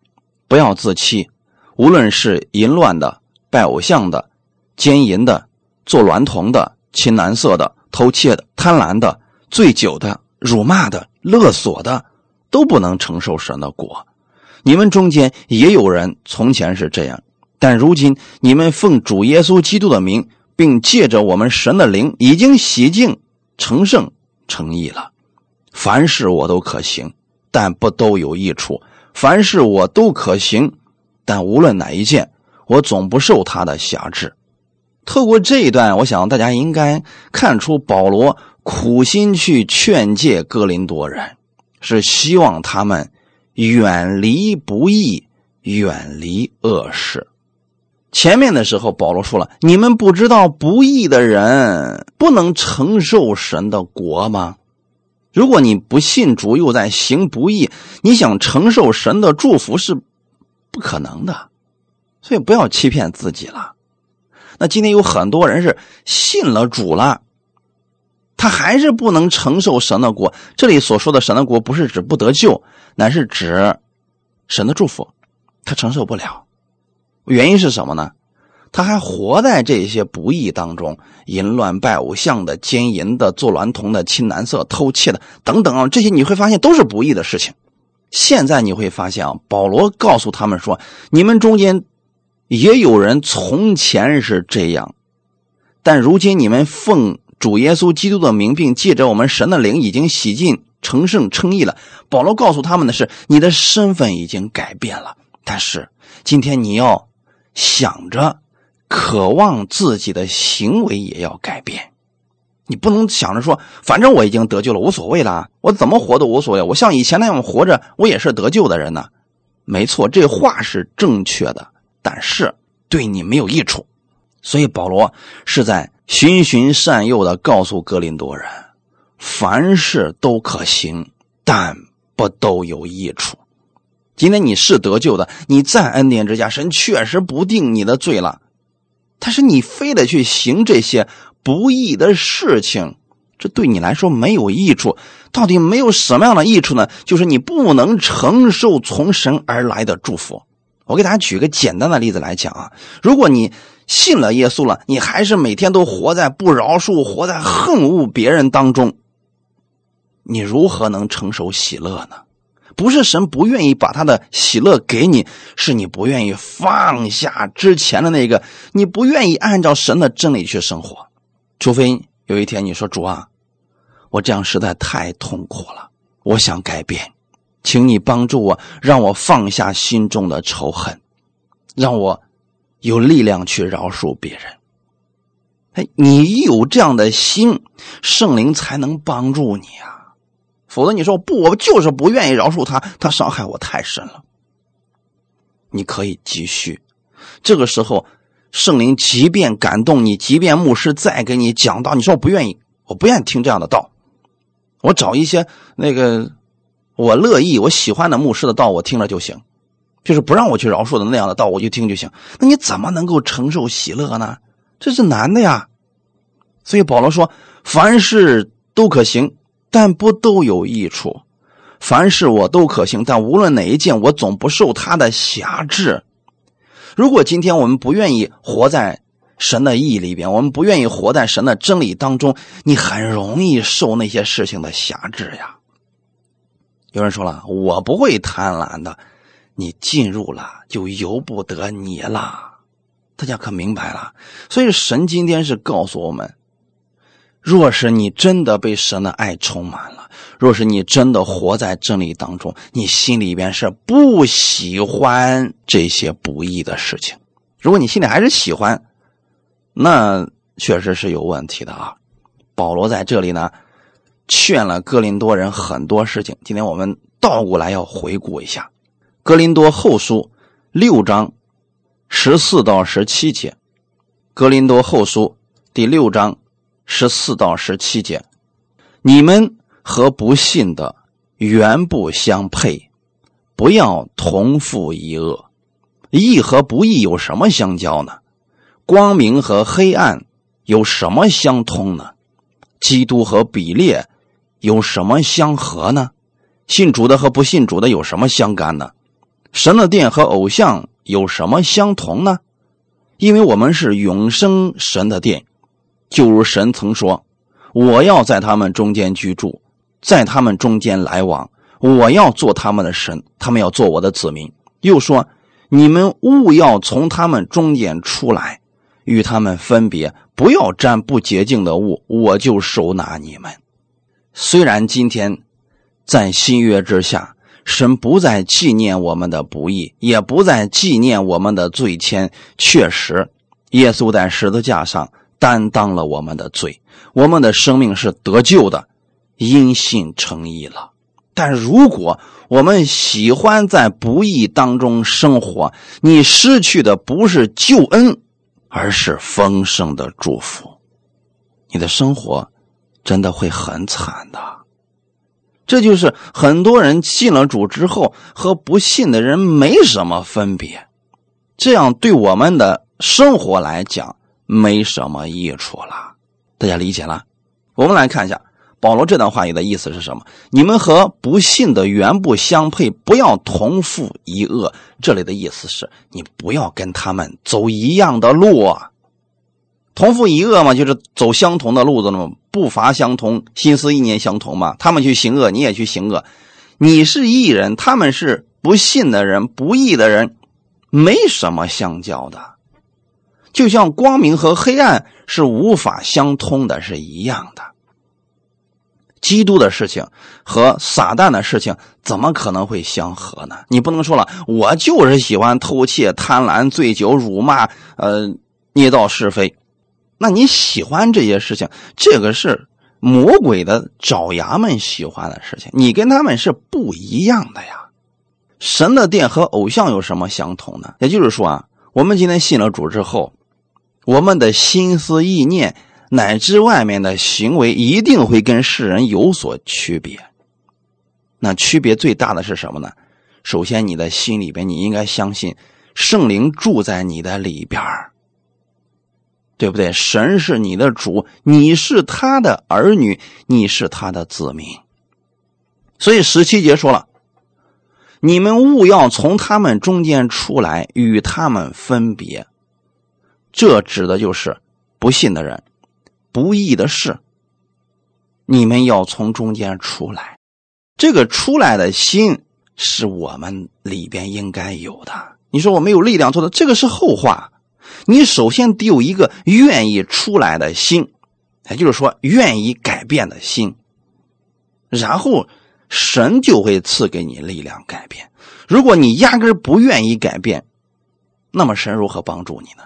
[0.48, 1.30] 不要自欺，
[1.76, 4.30] 无论是淫乱的、拜偶像的、
[4.76, 5.46] 奸淫的、
[5.86, 12.05] 做娈童的、亲男色的、偷窃的、贪婪的、醉酒的、辱骂的、勒索的，
[12.50, 14.07] 都不能承受神的果。
[14.62, 17.22] 你们中间也有人从前是这样，
[17.59, 20.29] 但如今你们奉主耶稣基督的名。
[20.57, 23.18] 并借着我们神的灵，已经洗净、
[23.57, 24.12] 成圣、
[24.46, 25.11] 成义了。
[25.72, 27.14] 凡事我都可行，
[27.50, 28.83] 但不都有益处；
[29.14, 30.70] 凡事我都可行，
[31.24, 32.31] 但无论哪一件，
[32.66, 34.35] 我总不受他的辖制。
[35.12, 41.36] 透过这一段，我想大家应该看出保罗苦心去劝诫哥林多人，
[41.80, 43.10] 是希望他们
[43.54, 45.24] 远离不义，
[45.62, 47.26] 远离恶事。
[48.12, 54.58] 前面的时候，保罗说了：“你们不知道不义的人不能承受神的国吗？
[55.32, 57.68] 如果你不信主，又在行不义，
[58.02, 59.96] 你想承受神的祝福是
[60.70, 61.48] 不可能的。
[62.22, 63.72] 所以不要欺骗自己了。
[64.60, 67.22] 那今天有很多人是信了主了，
[68.36, 70.34] 他还是不能承受神的国。
[70.54, 72.62] 这里所说的神的国，不是指不得救，
[72.94, 73.78] 乃是指
[74.48, 75.08] 神的祝福，
[75.64, 76.44] 他承受不了。”
[77.24, 78.10] 原因是什么呢？
[78.70, 87.54] 他还活在这些不义当中，淫乱、拜偶像的、奸淫的、做娈童的、亲男色、偷窃的等等啊，这些你会发现都是不义的事情。
[88.10, 90.78] 现在你会发现啊，保罗告诉他们说
[91.10, 91.84] ：“你们中间
[92.50, 94.96] 也有人从前是这样，
[95.84, 101.76] 但如今你们奉主耶稣基督的名，并借着我们神的灵，已经洗净、成圣、称义了。”
[102.10, 105.90] 保罗告诉他们的是：你的身份已经改变了，但是
[106.24, 107.06] 今天你要。
[107.52, 108.38] 想着，
[108.86, 111.90] 渴望自己的行为也要改变。
[112.68, 116.62] 你不能想着说，反正我已经得救了，无所谓了，我怎么活都无所谓。
[116.62, 119.08] 我像以前那样活着，我也是得救的人呢。
[119.64, 121.69] 没错，这话是正确的，
[122.02, 122.54] 但是
[122.88, 123.86] 对你没有益处。
[124.42, 125.12] 所以保罗
[125.44, 128.48] 是在循循善诱的告诉格林多人：
[129.18, 131.10] 凡事都可行，
[131.44, 131.76] 但
[132.16, 133.36] 不都有益处。
[134.16, 138.40] 今天你是得救的，你在恩典之下，神确实不定你的罪了。
[139.18, 141.06] 但是你非得去行这些
[141.42, 142.96] 不义的事情，
[143.38, 144.96] 这对你来说没有益处。
[145.32, 146.88] 到底没有什么样的益处呢？
[147.04, 150.42] 就是你不能承受从神而来的祝福。
[150.90, 153.53] 我给大家举个简单的例子来讲啊，如果你
[153.87, 158.96] 信了耶稣了，你还是每天都活在不饶恕、活在恨恶别人当中，
[160.24, 162.16] 你如何能承受喜乐呢？
[162.74, 165.26] 不是神不愿意把他的喜乐给你，
[165.57, 171.07] 是你不愿意放下之前的那个，你不愿意按照神的真理去生活。
[171.61, 173.29] 除非有一天你说主啊，
[174.11, 175.90] 我这样实在太痛苦了，
[176.24, 177.12] 我想改变。
[177.62, 181.00] 请你帮助我，让我放下心中的仇恨，
[181.74, 182.22] 让我
[182.80, 184.42] 有力量去饶恕别人。
[185.74, 187.62] 哎，你有这样的心，
[188.02, 190.14] 圣灵才能帮助你啊！
[190.66, 194.24] 否则你说不，我就是不愿意饶恕他，他伤害我太深了。
[195.70, 196.80] 你可以继续。
[197.42, 198.06] 这个时候，
[198.50, 203.90] 圣灵即便感动你，即便牧师再给你讲道，你说我不愿意，我不愿意听这样的道，
[204.80, 205.46] 我找一些
[205.76, 206.32] 那个。
[207.00, 209.40] 我乐意，我喜欢的牧师的道，我听了就行，
[210.04, 212.10] 就是不让我去饶恕的那样的道，我就听就行。
[212.38, 214.36] 那你怎么能够承受喜乐呢？
[214.78, 215.68] 这是难的呀。
[216.62, 217.30] 所以保罗说
[217.64, 219.34] ：“凡事都可行，
[219.70, 221.22] 但不都有益处；
[221.80, 226.02] 凡事我都可行，但无论哪一件，我总不受他的辖制。
[226.96, 229.00] 如果今天我们不愿意活在
[229.38, 235.56] 神的意义里边，我们不愿意活在神的真理当中，你很容易受那些事情的辖制呀。”
[236.92, 238.98] 有人说了，我不会贪婪的，
[239.55, 242.59] 你进入了就由不得你了。
[243.14, 244.12] 大家可明白了？
[244.48, 246.35] 所以神今天是告诉我们：
[247.40, 257.16] 若是你真的被神的爱充满了，若是你真的活在真理当中，你心里边是不喜欢这些不义的事情。
[257.61, 258.83] 如果你心里还是喜欢，
[259.72, 261.94] 那确实是有问题的啊。
[262.57, 263.53] 保罗在这里呢。
[264.30, 268.70] 劝了哥林多人很多事情，今天我们倒过来要回顾一下
[269.24, 270.30] 《哥林多后书》
[270.70, 271.32] 六章
[272.08, 273.50] 十四到十七节，
[274.32, 275.34] 《哥林多后书》
[275.74, 276.38] 第六章
[276.86, 278.22] 十四到十七节，
[279.02, 280.94] 你们和不信的
[281.38, 282.88] 原不相配，
[283.56, 285.46] 不要同父一恶。
[286.10, 288.18] 义和不义有什么相交呢？
[288.86, 290.24] 光明和黑暗
[290.66, 292.10] 有什么相通呢？
[292.78, 294.08] 基督和比列。
[294.60, 296.10] 有什么相合呢？
[296.66, 298.90] 信主的和不信主的有什么相干呢？
[299.52, 302.38] 神的殿和偶像有什么相同呢？
[303.16, 305.44] 因为我们是永生神的殿，
[306.08, 307.24] 就如神曾说
[307.74, 309.60] ：“我要在他们中间居住，
[310.00, 315.26] 在他们中间来往，我要做他们的神，他们要做我的子民。”又说
[315.68, 318.60] ：“你们勿要从他们中间出来，
[319.04, 323.52] 与他们分别，不要沾不洁净的物，我就收纳你们。”
[324.32, 325.38] 虽然今天
[326.04, 332.30] 在新约之下，神不再纪念我们的不义，也不再纪念我们的罪愆。
[332.56, 333.28] 确实，
[333.70, 336.80] 耶稣在十字架上担当了我们的罪，
[337.12, 338.88] 我们的生命是得救的，
[339.36, 340.92] 因信称义了。
[341.34, 348.20] 但如果我们喜欢在不义当中生活，你失去的不是救恩，
[348.68, 350.78] 而是丰盛的祝福。
[351.72, 352.50] 你的生活。
[353.04, 354.38] 真的会很惨的，
[355.66, 360.86] 这就是很多人信了主之后和不信的人没什么分别，
[361.56, 366.14] 这样对我们的生活来讲没什么益处了。
[366.58, 367.24] 大家理解了？
[367.74, 368.40] 我们来看一下
[368.80, 370.24] 保罗这段话里的意思是什么？
[370.50, 374.72] 你们和不信的原不相配，不要同父一恶。
[375.00, 378.90] 这里的意思是你不要跟他们走一样的路啊。
[380.00, 384.74] 同父一恶嘛，就是走相同的路子嘛，步伐相同，心思意念相同嘛。
[384.78, 386.24] 他们去行恶，你也去行恶。
[386.78, 390.36] 你是义人，他们是不信的人、不义的人，
[390.88, 392.40] 没什么相交的。
[393.52, 397.62] 就像光明和黑暗是无法相通的，是一样的。
[399.20, 400.06] 基督的事情
[400.42, 403.56] 和撒旦的事情怎么可能会相合呢？
[403.68, 408.34] 你不能说了，我就是喜欢偷窃、贪婪、醉酒、辱骂，呃，
[408.72, 409.54] 捏造是非。
[410.22, 417.88] 那你喜欢这些事情，这个是魔鬼的爪牙们喜欢的事情，你跟他们是不一样的呀。
[418.59, 420.94] 神的殿和偶像有什么相同呢？
[420.98, 423.33] 也就是说啊，我们今天信了主之后，
[424.04, 425.74] 我们的心思意念
[426.11, 430.20] 乃至外面的行为，一定会跟世人有所区别。
[431.38, 432.92] 那区别最大的是什么呢？
[433.42, 435.56] 首先，你的心里边，你应该相信
[435.94, 437.83] 圣灵住在你的里边
[439.60, 439.92] 对不对？
[439.92, 444.66] 神是你的主，你是他的儿女，你是他的子民。
[445.98, 447.08] 所以十七节说了，
[448.20, 452.46] 你们务要从他们中间出来，与他们分别。
[453.52, 454.56] 这指的就是
[454.98, 455.62] 不信的人，
[456.32, 457.18] 不义的事。
[458.46, 460.38] 你们要从中间出来，
[460.96, 462.40] 这个出来的心
[462.76, 465.12] 是我们里边应该有的。
[465.50, 467.52] 你说我没有力量做的，这个是后话。
[468.07, 471.12] 你首先得有一个愿意出来的心，
[471.70, 473.74] 也就是说愿意改变的心，
[474.88, 475.48] 然后
[475.88, 478.31] 神就会赐给你力量改变。
[478.68, 480.64] 如果你压根不愿意改变，
[481.50, 482.85] 那么神如何帮助你呢？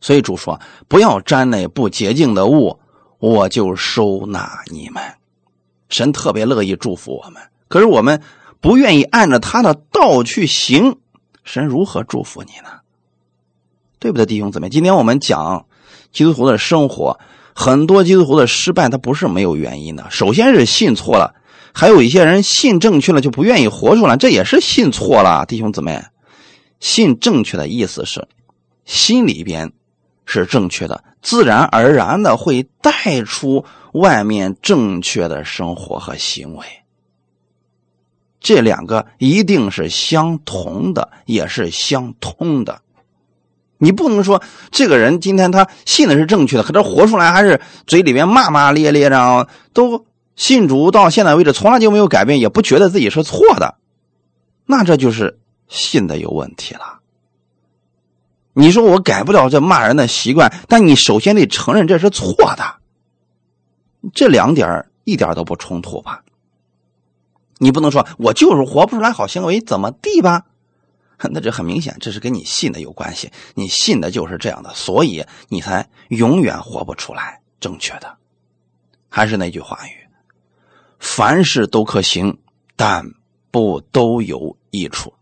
[0.00, 2.78] 所以主说：“不要沾那不洁净的物，
[3.18, 5.02] 我就收纳你们。”
[5.90, 8.22] 神特别乐意祝福我们，可是我们
[8.60, 10.98] 不愿意按照他的道去行，
[11.42, 12.77] 神如何祝福你呢？
[13.98, 14.68] 对不对，弟兄姊妹？
[14.68, 15.66] 今天我们讲
[16.12, 17.18] 基督徒的生活，
[17.54, 20.06] 很多基督徒的失败，他不是没有原因的。
[20.10, 21.34] 首先是信错了，
[21.72, 25.44] 还有一些人信正确了就不愿意活出来，这也是信错了。
[25.46, 26.02] 弟兄姊妹，
[26.80, 28.26] 信正确的意思是
[28.84, 29.72] 心里边。
[30.30, 36.66] 是正确的，自然而然的会带出外面正确的生活和行为。
[38.38, 42.82] 这两个一定是相同的，也是相通的。
[43.78, 50.04] 你不能说这个人今天他信的是正确的，可这活出来还是嘴里面骂骂咧咧的，都
[50.36, 53.76] 信主到现在为止从来就没有改变，也不觉得自己是错的，
[54.66, 55.38] 那这就是
[55.68, 56.98] 信的有问题了。
[58.52, 62.76] 你说我改不了这骂人的习惯，但你首先得承认这是错的。
[64.12, 66.22] 这两点一点都不冲突吧？
[67.58, 70.44] 你不能说我就是活不出来好行为，怎么地吧？
[71.30, 73.30] 那这很明显，这是跟你信的有关系。
[73.54, 78.16] 你信的就是这样的，所以你才永远活不出来正确的。
[79.08, 80.06] 还是那句话语：
[80.98, 82.38] 凡事都可行，
[82.76, 83.04] 但
[83.50, 85.14] 不都有益处。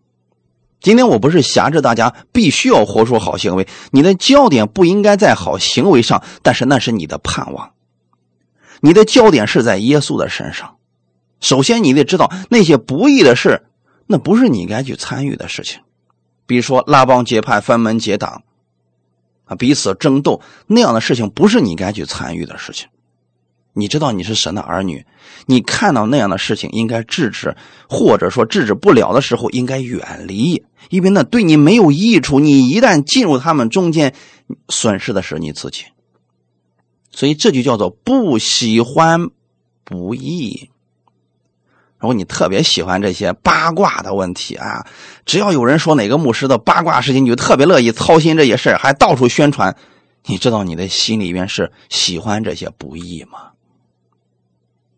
[0.80, 7.72] 今天我不是辖制大家必须要活出好行为，你的焦点不应该在好行为上，但是那是你的盼望。
[8.80, 10.76] 你的焦点是在耶稣的身上。
[11.40, 13.66] 首先，你得知道那些不义的事，
[14.06, 15.80] 那不是你该去参与的事情。
[16.46, 18.42] 比如说拉帮结派、分门结党，
[19.44, 22.88] 啊，彼此争斗那样的事情，不是你该去参与的事情。
[23.72, 25.04] 你知道你是神的儿女，
[25.44, 27.54] 你看到那样的事情应该制止，
[27.88, 32.40] 或者说制止不了的时候应该远离，因为那对你没有益处。
[32.40, 34.14] 你一旦进入他们中间，
[34.70, 35.84] 损失的是你自己。
[37.10, 39.28] 所以这就叫做不喜欢
[39.84, 40.70] 不义。
[41.98, 44.86] 如果你特别喜欢这些八卦的问题啊，
[45.24, 49.76] 只要有人说哪个牧师的八卦事情，你就特别乐意操心这些事还到处宣传。
[50.26, 53.50] 你知道你的心里边是喜欢这些不易吗？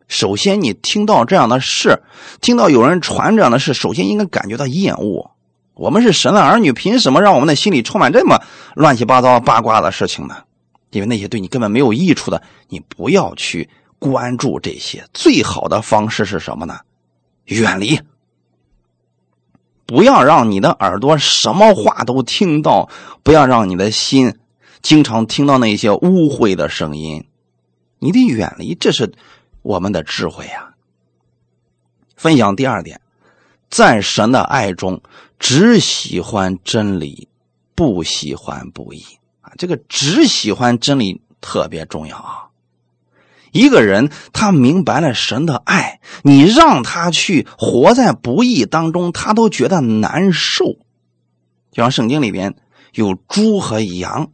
[0.09, 2.03] 首先，你听到这样的事，
[2.41, 5.31] 听到有人传这样的事，首先应该感觉到厌恶。
[5.75, 8.41] 我们是神的儿女，凭什么让我们的心里充满这么
[8.75, 10.39] 乱七八糟八卦的事情呢？
[10.91, 15.07] 因为那些对你根本没有益处的，你不要去关注这些。
[15.13, 16.81] 最好的方式是什么呢？
[17.49, 18.01] 远离，
[19.85, 22.89] 不要让你的耳朵什么话都听到，
[23.23, 24.39] 不要让你的心
[24.81, 27.27] 经常听到那些污秽的声音，
[27.99, 28.75] 你得远离。
[28.75, 29.13] 这是。
[29.61, 30.73] 我们的智慧呀，
[32.17, 33.03] 分享第二点，
[33.69, 35.03] 在神的爱中，
[35.39, 37.29] 只喜欢真理，
[37.75, 39.05] 不喜欢不义
[39.43, 39.53] 啊！
[39.59, 42.48] 这个只喜欢真理特别重要啊！
[43.53, 50.65] 一个人他明白了神的爱，你让他去活在不义当中，他都觉得难受。
[51.71, 52.55] 就像圣经里边
[52.93, 54.31] 有猪和羊，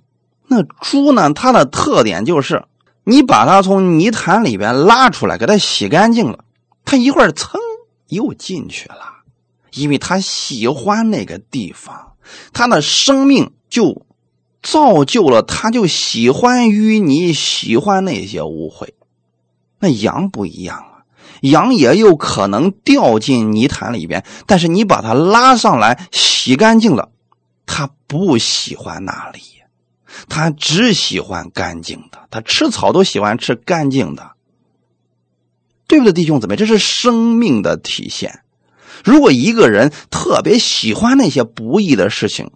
[0.48, 2.64] 那猪呢，它的特点就是。
[3.06, 6.42] 你把它从泥潭里边拉出来，给它洗干净了，
[6.86, 7.58] 它一会儿噌
[8.08, 8.96] 又进去了，
[9.74, 12.12] 因为它喜欢那个地方，
[12.54, 14.06] 它的生命就
[14.62, 18.88] 造就了，它就喜欢淤泥，喜欢那些污秽。
[19.84, 21.04] 那羊不一样啊，
[21.42, 27.10] 羊也有可能掉进泥潭里边，但是你把它拉上来洗干净了，
[27.66, 29.40] 它不喜欢那里。
[30.28, 34.30] 它只喜欢干净的，它吃草都喜欢吃干净的，
[35.88, 36.54] 对不对，弟兄姊妹？
[36.54, 38.40] 这是生命的体现。
[39.04, 42.52] 如果一个人特别喜欢那些不义的事情，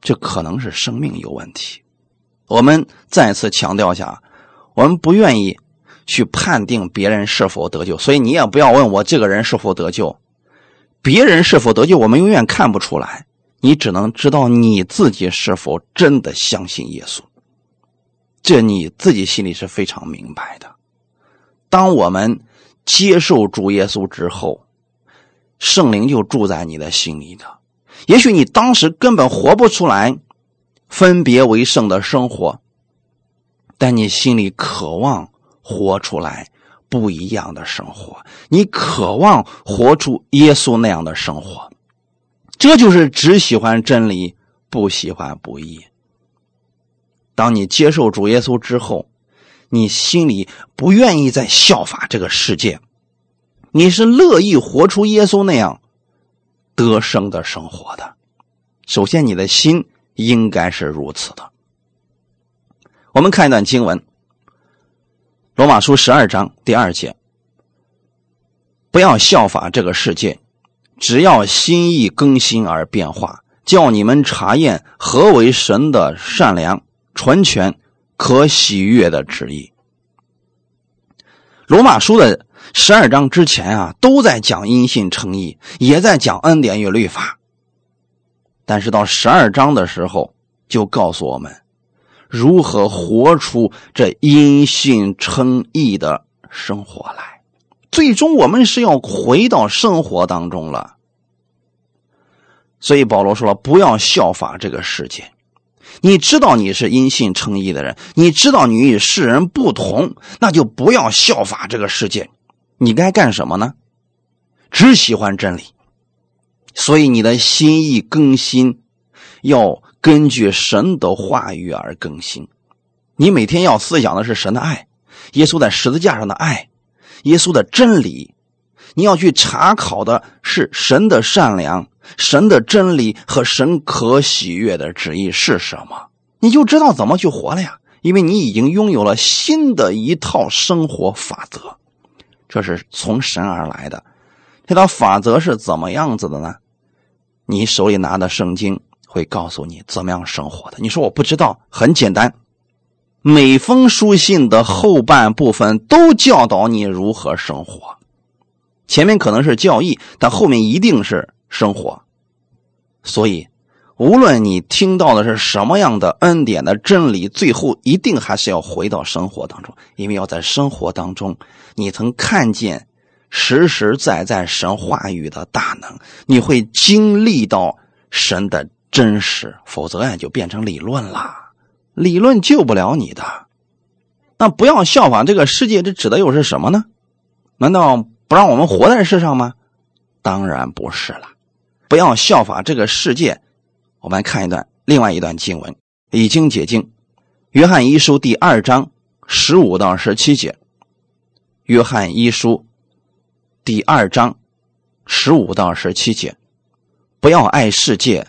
[0.00, 1.82] 这可能是生命有问题。
[2.48, 4.20] 我们再次强调一下，
[4.74, 5.56] 我们不愿意
[6.08, 10.18] 去判定别人是否得救，所以你也不要问我这个人是否得救，
[11.02, 13.26] 别人是否得救，我们永远看不出来。
[13.60, 17.20] 你只能知道你自己是否真的相信耶稣。
[18.40, 20.74] 这你自己心里是非常明白的。
[21.68, 22.40] 当我们
[22.86, 24.64] 接受主耶稣之后，
[25.58, 27.44] 圣灵就住在你的心里的。
[28.06, 30.16] 也许你当时根本活不出来
[30.88, 32.60] 分别为圣的生活，
[33.76, 35.28] 但你心里渴望
[35.68, 36.50] 活出来
[36.88, 41.70] 不一样的生活，你渴望活出耶稣那样的生活。
[42.56, 44.34] 这就是只喜欢真理，
[44.70, 45.84] 不喜欢不义。
[47.34, 49.10] 当你接受主耶稣之后，
[49.68, 52.80] 你心里不愿意再效法这个世界，
[53.70, 55.82] 你是乐意活出耶稣那样
[56.74, 58.14] 得胜的生活的。
[58.86, 61.50] 首先，你的心应该是如此的。
[63.12, 63.98] 我们看一段经文，
[65.58, 67.16] 《罗马书》十二章第二节：
[68.92, 70.38] 不要效法这个世界。
[71.00, 77.76] 只要心意更新而变化，叫你们查验何为神的善良、纯全、
[78.16, 79.72] 可喜悦的旨意。
[81.66, 87.36] 罗马书的十二章之前啊，都在讲因信称义，也在讲恩典与律法。
[88.64, 90.32] 但是到十二章的时候，
[90.68, 91.52] 就告诉我们
[92.28, 97.40] 如何活出这因信称义的生活来。
[97.90, 100.96] 最终，我们是要回到生活当中了。
[102.80, 105.32] 所以保罗说了：“不要效法这个世界。
[106.00, 112.30] 你知道你是因信称义的人，你知道你与世人不同，那就不要效法这个世界。
[112.76, 113.74] 你该干什么呢？
[114.70, 115.62] 只喜欢真理。
[116.74, 118.82] 所以你的心意更新，
[119.42, 122.48] 要根据神的话语而更新。
[123.16, 124.86] 你每天要思想的是神的爱，
[125.32, 126.68] 耶稣在十字架上的爱。”
[127.24, 128.32] 耶稣的真理，
[128.94, 137.80] 你要去查考的是神的善良、神的真理和神可喜悦的旨意是什么，你就知道怎么去活了呀。
[138.02, 141.76] 因为你已经拥有了新的一套生活法则，
[142.48, 144.04] 这是从神而来的。
[144.64, 146.54] 这套法则是怎么样子的呢？
[147.46, 150.76] 你手里拿的圣经会告诉你怎么样生活的。
[150.80, 152.34] 你说我不知道，很简单。
[153.20, 157.96] 每封书信的后半部分都教导你如何生活，
[158.86, 162.02] 前面可能是教义，但后面一定是生活。
[163.02, 163.48] 所以，
[163.96, 171.36] 无论你听到的是什么样的恩典的真理，最后一定还是要回到生活当中，因为要在生活当中，
[171.74, 172.86] 你曾看见
[173.30, 177.76] 实实在在神话语的大能，你会经历到
[178.10, 181.52] 神的真实，否则呀，就变成理论了。
[181.94, 183.46] 理论救不了你的，
[184.38, 186.84] 那不要效仿这个世界，这指的又是什么呢？
[187.56, 189.54] 难道不让我们活在世上吗？
[190.22, 191.28] 当然不是了。
[191.88, 193.40] 不要效法这个世界。
[194.00, 195.72] 我们来看一段另外一段经文，
[196.10, 196.82] 《已经解经》，
[197.50, 198.90] 约翰一书第二章
[199.26, 200.56] 十五到十七节。
[201.64, 202.64] 约翰一书
[203.64, 204.38] 第二章
[205.04, 206.36] 十五到十七节，
[207.20, 208.28] 不要爱世界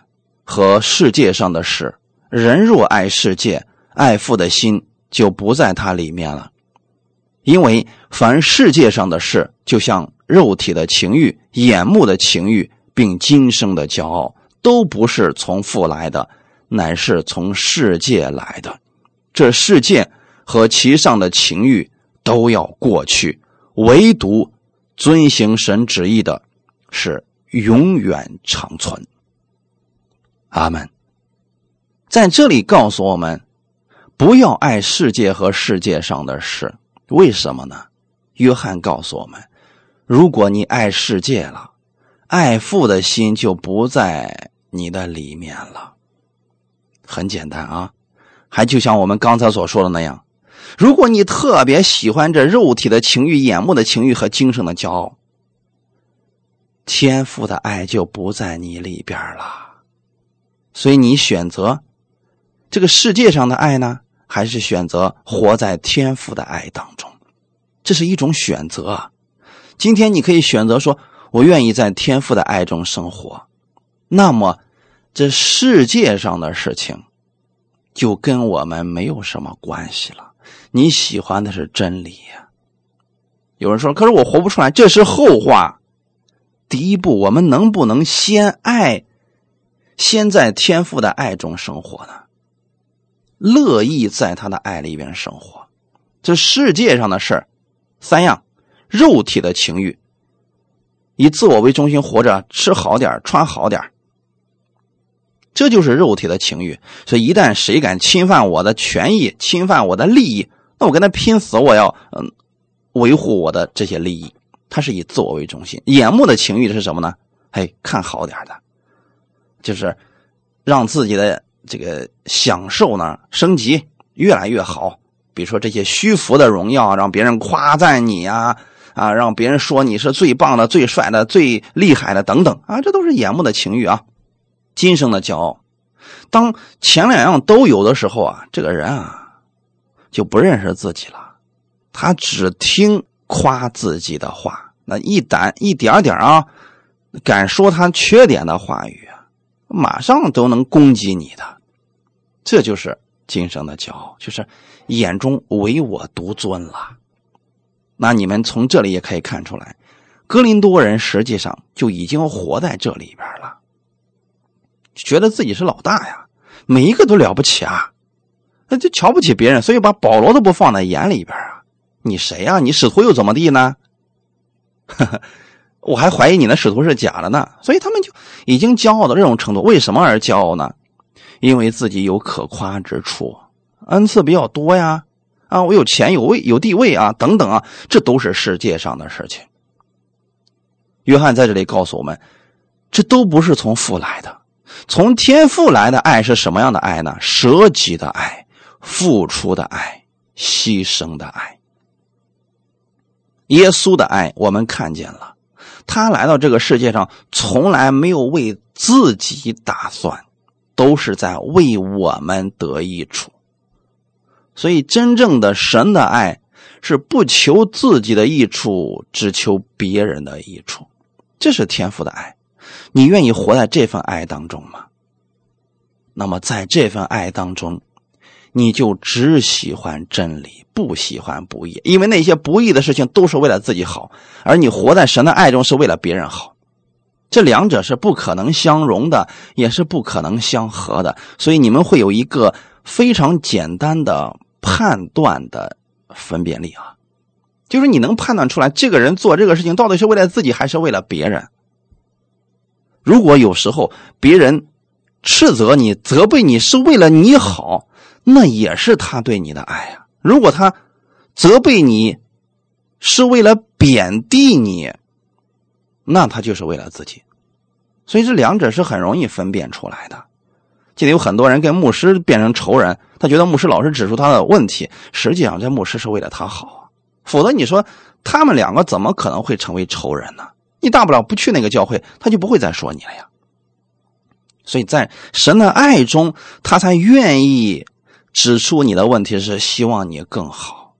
[0.50, 1.94] 和世界上的事。
[2.32, 6.50] 人若爱世界，爱父的心就不在他里面了。
[7.44, 14.34] 因为凡世界上的事，就像肉体的情欲、眼目的情欲，并今生的骄傲，
[14.64, 16.28] 都不是从父来的，
[16.68, 18.80] 乃是从世界来的。
[19.32, 20.10] 这世界
[20.44, 21.92] 和其上的情欲
[22.24, 23.40] 都要过去，
[23.76, 24.52] 唯独
[24.98, 26.42] 遵行神旨意的，
[26.90, 29.06] 是永远长存。
[30.50, 30.90] 阿门。
[32.08, 33.42] 在这里告诉我们，
[34.18, 36.76] 不要爱世界和世界上的事。
[37.10, 37.86] 为什么呢？
[38.34, 39.44] 约翰告诉我们，
[40.06, 41.72] 如果你爱世界了，
[42.28, 45.94] 爱父的心就不在你的里面了。
[47.06, 47.94] 很简单啊，
[48.48, 50.24] 还就像我们刚才所说的那样，
[50.78, 55.18] 如果你特别喜欢这肉体的情欲、眼目的情欲和精神的骄傲，
[56.86, 59.69] 天赋的爱就不在你里边了。
[60.74, 61.82] 所以你选择。
[62.72, 67.10] 这个世界上的爱呢，还是选择活在天父的爱当中？
[67.84, 69.12] 这是一种选择。
[69.78, 71.00] 今天你可以选择说
[71.32, 73.44] ：“我愿意在天父的爱中生活。”
[74.10, 74.60] 那么，
[75.14, 77.04] 这世界上的事情
[77.94, 80.34] 就跟我们没有什么关系了。
[80.72, 82.50] 你喜欢的是真理呀。
[83.58, 85.80] 有人说：“可是我活不出来。”这是后话。
[86.68, 89.06] 第一步，我们能不能先爱，
[90.00, 92.14] 先在天父的爱中生活呢？
[93.38, 95.68] 乐意在他的爱里边生活，
[96.24, 97.48] 这世界上的事儿，
[98.00, 98.44] 三样：
[98.88, 100.00] 肉体的情欲，
[101.18, 103.92] 以自我为中心活着，吃好点穿好点
[105.54, 106.80] 这就是肉体的情欲。
[107.06, 110.48] 所以一旦谁敢侵犯我的权益、侵犯我的利益，
[110.80, 112.32] 那我跟他拼死，我要嗯
[112.94, 114.34] 维护我的这些利益。
[114.70, 117.16] 他是以自我为中心，眼目的情欲是什么呢？
[117.52, 118.56] 嘿，看好点的，
[119.62, 119.96] 就是
[120.64, 125.00] 让自己的这个享受呢升级越来越好。
[125.34, 128.58] 比如说这些虚浮的荣耀，让别人夸赞你呀，
[128.94, 134.02] 啊，让别人说你是最棒的、最帅的、最厉害的等等啊，这都是眼目的情欲啊。
[134.76, 135.62] 今生的骄傲，
[136.30, 139.30] 当前两样都有的时候啊，这个人啊
[140.12, 141.36] 就不认识自己了，
[141.94, 143.04] 他只听。
[143.32, 146.44] 夸自己的话，那一胆一点点啊，
[147.24, 149.08] 敢说他缺点的话语，
[149.70, 151.58] 马上都能攻击你的，
[152.44, 152.98] 这就是
[153.28, 154.46] 今生的骄傲，就是
[154.88, 156.98] 眼中唯我独尊了。
[157.96, 159.76] 那你们从这里也可以看出来，
[160.26, 163.60] 格林多人实际上就已经活在这里边了，
[164.96, 166.26] 觉得自己是老大呀，
[166.66, 167.92] 每一个都了不起啊，
[168.68, 171.62] 那就瞧不起别人，所以把保罗都不放在眼里边啊。
[172.02, 172.60] 你谁呀？
[172.60, 173.76] 你使徒又怎么地呢？
[175.90, 177.50] 我还怀疑你的使徒是假的呢。
[177.64, 178.12] 所以他们就
[178.46, 179.64] 已经骄傲到这种程度。
[179.64, 180.76] 为什么而骄傲呢？
[181.40, 183.36] 因为自己有可夸之处，
[183.88, 185.06] 恩赐比较多呀，
[185.48, 189.42] 啊，我有钱有位有地位啊，等等啊，这都是世界上的事情。
[191.06, 192.20] 约翰在这里告诉我们，
[192.92, 194.42] 这都不是从父来的，
[194.88, 197.18] 从天父来的爱是什么样的爱呢？
[197.20, 198.46] 舍己的爱，
[198.80, 200.04] 付出的爱，
[200.36, 201.58] 牺牲的爱。
[203.48, 205.34] 耶稣的爱，我们看见了。
[205.92, 210.24] 他来到这个世界上，从来没有为自己打算，
[210.76, 213.32] 都是在为我们得益处。
[214.54, 216.42] 所以，真正的神的爱
[216.84, 220.86] 是不求自己的益处，只求别人的益处。
[221.40, 222.36] 这是天赋的爱。
[222.92, 224.86] 你愿意活在这份爱当中吗？
[226.14, 227.82] 那么，在这份爱当中。
[228.52, 234.12] 你就只喜欢真理，不喜欢不义，因为那些不义的事情都是为了自己好，
[234.44, 236.56] 而你活在神的爱中是为了别人好，
[237.30, 241.16] 这两者是不可能相容的，也是不可能相合的。
[241.38, 245.78] 所以你们会有一个非常简单的判断的
[246.16, 246.96] 分辨力啊，
[247.68, 251.48] 就是你能判断出来这个人做这个事情到底是为了自己还是为了别人。
[253.04, 254.66] 如果有时候别人
[255.22, 257.86] 斥责你、责备你是为了你好。
[258.32, 260.06] 那也是他对你的爱呀。
[260.22, 260.74] 如果他
[261.34, 262.18] 责备你
[263.00, 264.94] 是为了贬低你，
[266.04, 267.24] 那他就是为了自己。
[268.06, 270.26] 所以这两者是很容易分辨出来的。
[270.96, 276.82] 记得有很多人跟牧师变成仇人，他觉得牧师老是指出他的问题，实际上这牧师是为了他好啊。
[277.24, 277.86] 否则你说
[278.24, 280.50] 他们两个怎么可能会成为仇人呢？
[280.82, 283.28] 你大不了不去那个教会，他就不会再说你了呀。
[284.66, 287.88] 所以在神的爱中，他才愿意。
[288.32, 290.94] 指出你的问题是希望你更好，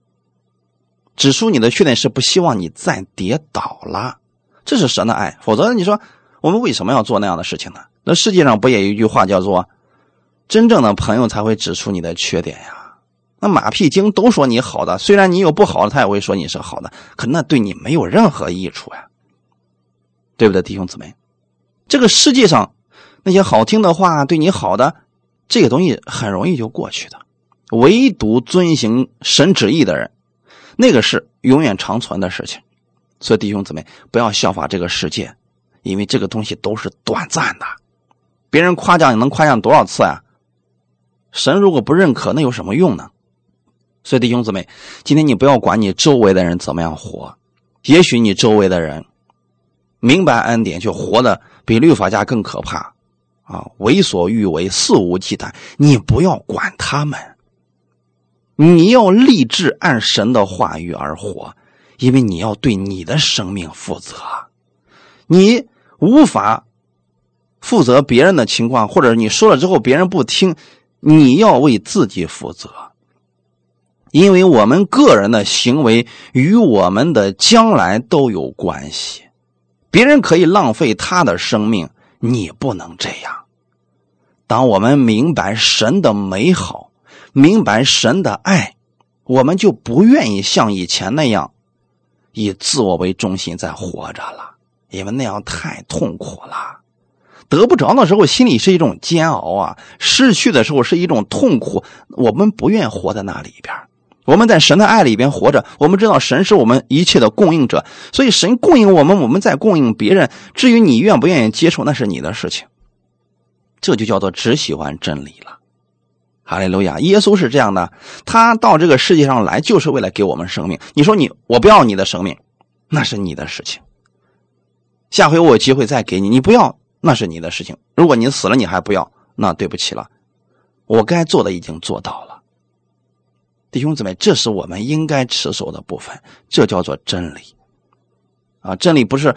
[1.16, 4.18] 指出你的缺点是不希望你再跌倒了，
[4.64, 5.38] 这是神的爱。
[5.40, 6.00] 否则你说
[6.40, 7.80] 我们为什么要做那样的事情呢？
[8.02, 9.68] 那世界上不也有一句话叫做
[10.48, 12.96] “真正的朋友才会指出你的缺点呀”？
[13.38, 19.06] 那马屁精都说你好的，虽然你有不好的，他也会说你是好的，可那对你没有任何益处呀，
[20.36, 21.14] 对不对，弟兄姊妹？
[21.88, 22.72] 这个世界上
[23.22, 24.96] 那些好听的话对你好的。
[25.50, 27.18] 这个东西很容易就过去的，
[27.72, 30.12] 唯独遵行神旨意的人，
[30.76, 32.62] 那个是永远长存的事情。
[33.18, 35.34] 所以弟兄姊妹，不要效法这个世界，
[35.82, 37.66] 因为这个东西都是短暂的。
[38.48, 40.22] 别人夸奖你能夸奖多少次啊？
[41.32, 43.10] 神如果不认可，那有什么用呢？
[44.04, 44.68] 所以弟兄姊妹，
[45.02, 47.36] 今天你不要管你周围的人怎么样活，
[47.82, 49.04] 也许你周围的人
[49.98, 52.94] 明白恩典，就活的比律法家更可怕。
[53.50, 55.52] 啊，为所欲为，肆无忌惮。
[55.76, 57.18] 你不要管他们，
[58.54, 61.56] 你要立志按神的话语而活，
[61.98, 64.14] 因为你要对你的生命负责。
[65.26, 65.66] 你
[65.98, 66.64] 无法
[67.60, 70.54] 负责别人的情况，或者你说了之后别人不听，
[71.00, 72.70] 你要为自己负责，
[74.12, 79.24] 因为我们个人的行为与我们的将来都有关系。
[79.90, 81.90] 别人可以浪费他的生命。
[82.22, 83.39] 你不能这样。
[84.50, 86.90] 当我们明白神的美好，
[87.32, 88.74] 明白神的爱，
[89.22, 91.52] 我们就不愿意像以前那样
[92.32, 94.56] 以自我为中心在活着了，
[94.90, 96.80] 因为那样太痛苦了。
[97.48, 101.84] 得不着的时候，心里是一种煎熬啊；失去的时候是一种痛苦。
[102.08, 103.72] 我们不愿活在那里边。
[104.24, 110.28] 我们在神的爱里边活着，我们知道神是我们一切的供应者，所以神供应我们，我们在供应别人。
[110.54, 112.66] 至于你愿不愿意接受，那是你的事情。
[113.80, 115.58] 这就叫做只喜欢真理了。
[116.42, 116.98] 哈利路亚！
[116.98, 117.92] 耶稣是这样的，
[118.24, 120.78] 他到这个世界上来就是为了给我们生命。
[120.94, 122.36] 你说你我不要你的生命，
[122.88, 123.80] 那是你的事情。
[125.10, 127.76] 下回我有机会再给你，你不要那是你的事情。
[127.94, 130.10] 如果你死了你还不要，那对不起了，
[130.86, 132.42] 我该做的已经做到了。
[133.70, 137.40] 弟兄姊妹，这是我们应该持守的部分，这叫做真理。
[138.58, 139.32] 啊，真理不是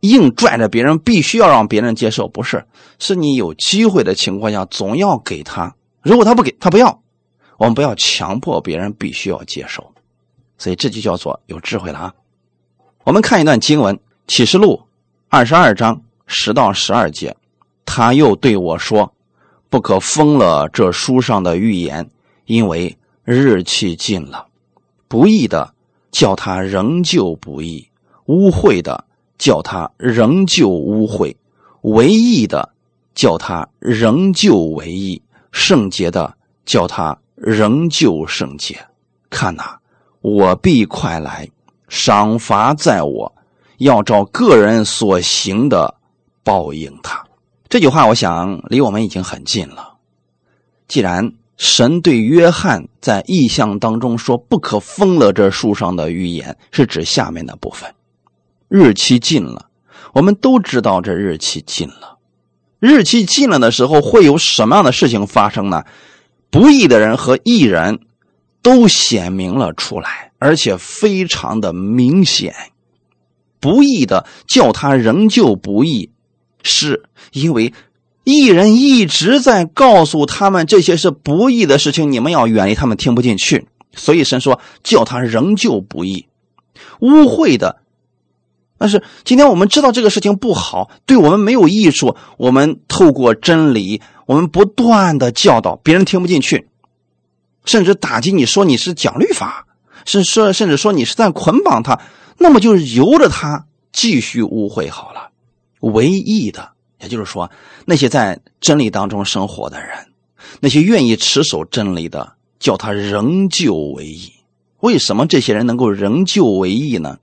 [0.00, 2.64] 硬拽着别人，必须要让别人接受，不是，
[2.98, 5.74] 是你有机会的情况下，总要给他。
[6.02, 7.02] 如果他不给他不要，
[7.58, 9.92] 我们不要强迫别人必须要接受。
[10.56, 12.14] 所以这就叫做有智慧了啊。
[13.04, 13.96] 我们看一段经文，
[14.26, 14.80] 《启示录》
[15.28, 17.36] 二十二章十到十二节，
[17.84, 19.12] 他又对我说
[19.68, 22.10] ：“不可封了这书上的预言，
[22.46, 24.46] 因为日期近了。
[25.08, 25.74] 不义的
[26.10, 27.86] 叫他仍旧不义。”
[28.26, 29.04] 污秽的
[29.40, 31.34] 叫他仍旧污秽，
[31.80, 32.74] 唯义的
[33.14, 36.34] 叫他仍旧唯义，圣洁的
[36.66, 38.78] 叫他仍旧圣洁。
[39.30, 39.78] 看呐，
[40.20, 41.48] 我必快来，
[41.88, 43.32] 赏罚在我，
[43.78, 45.94] 要照个人所行的
[46.44, 47.24] 报应他。
[47.66, 49.94] 这句话，我想离我们已经很近了。
[50.86, 57.90] 既然神对约翰在意象当中说不可封了这树上的预言，是指下面的部分。
[58.72, 59.66] 日期近了，
[60.14, 62.18] 我们都知道这日期近了。
[62.78, 65.82] 日期近了的时候，会有什么样的事情发生呢？
[66.50, 67.98] 不义的人和义人
[68.62, 72.54] 都显明了出来，而且非常的明显。
[73.58, 76.12] 不义的叫他仍旧不义，
[76.62, 77.02] 是
[77.32, 77.74] 因为
[78.22, 83.66] 义人一直在告诉他们这些是不义的事情，你们要远离他们，听不进去。
[83.96, 86.28] 所以神说叫他仍旧不义，
[87.00, 87.78] 污秽的。
[88.80, 92.16] 但是今天我们知道这个事情不好，对我们没有益处。
[92.38, 96.66] 我们透过真理，我们不断的教导别人听不进去，
[97.66, 99.66] 甚至打击你说你是讲律法，
[100.06, 102.00] 是说甚至说你是在捆绑他，
[102.38, 105.28] 那么就由着他继续误会好了。
[105.80, 106.70] 唯一的，
[107.02, 107.50] 也就是说
[107.84, 109.90] 那些在真理当中生活的人，
[110.60, 114.32] 那些愿意持守真理的，叫他仍旧为义。
[114.78, 117.18] 为什么这些人能够仍旧为义呢？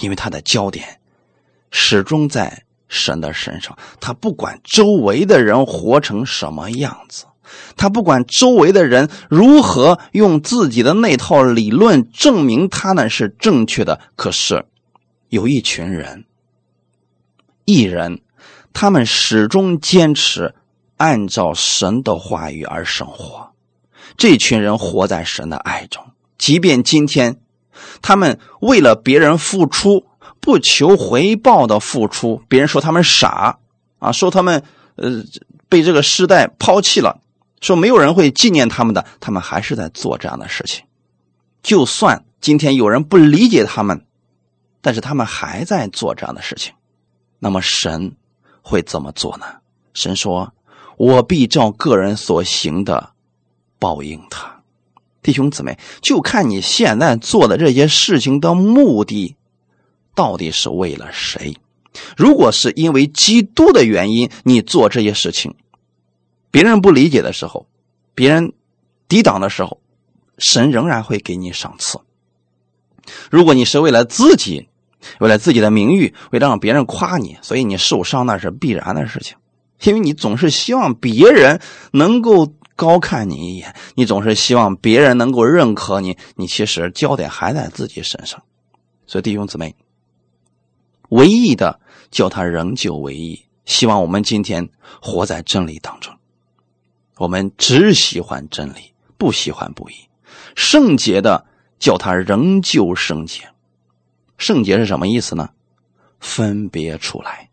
[0.00, 0.98] 因为他的焦点
[1.70, 7.26] 始终在神的身上，他不管周围的人活成什么样子，
[7.76, 14.00] 他不管周围的人如何用自己的那套理论证明他们是正确的。
[14.16, 14.64] 可是
[15.28, 16.24] 有一群人，
[17.64, 18.20] 一人，
[18.72, 20.54] 他们始终坚持
[20.96, 23.52] 按照神的话语而生活。
[24.16, 26.04] 这群人活在神的爱中，
[26.38, 27.40] 即便今天。
[28.02, 30.06] 他们为了别人付出，
[30.40, 33.58] 不求回报的付出，别人说他们傻
[33.98, 34.62] 啊，说他们
[34.96, 35.22] 呃
[35.68, 37.20] 被这个时代抛弃了，
[37.60, 40.84] 说没有人会纪念他们的，他们还是在做这样的事情。
[41.62, 44.04] 就算今天有人不理解他们，
[44.80, 46.72] 但是他们还在做这样的事情。
[47.38, 48.16] 那么神
[48.62, 49.46] 会怎么做呢？
[49.92, 50.52] 神说
[50.96, 53.10] ：“我必照个人所行的
[53.78, 54.59] 报应他。”
[55.22, 59.36] 弟兄姊妹，就看你现在做的这些事情的目的，
[60.14, 61.56] 到底是为了谁？
[62.16, 65.54] 如果是因为基督的原因，你做这些事情，
[66.50, 67.66] 别人不理解的时候，
[68.14, 68.54] 别人
[69.08, 69.80] 抵挡的时候，
[70.38, 71.98] 神仍然会给你赏赐。
[73.30, 74.68] 如果你是为了自己，
[75.18, 79.36] 为了自己的名誉，为了让别人夸你，所以你受伤那是必然的事情，
[79.82, 81.60] 因为你总是希望别人
[81.92, 82.54] 能够。
[82.80, 88.42] 高看你一眼，你总是希望别人能够认可你，你其实焦点还在自己身上。
[89.06, 89.76] 所以弟兄姊妹，
[91.10, 91.78] 唯一的
[92.10, 93.44] 叫他仍旧唯一。
[93.66, 94.66] 希望我们今天
[95.02, 96.16] 活在真理当中，
[97.18, 99.94] 我们只喜欢真理，不喜欢不义。
[100.56, 101.44] 圣洁的
[101.78, 103.46] 叫他仍旧圣洁。
[104.38, 105.50] 圣洁是什么意思呢？
[106.18, 107.49] 分别出来。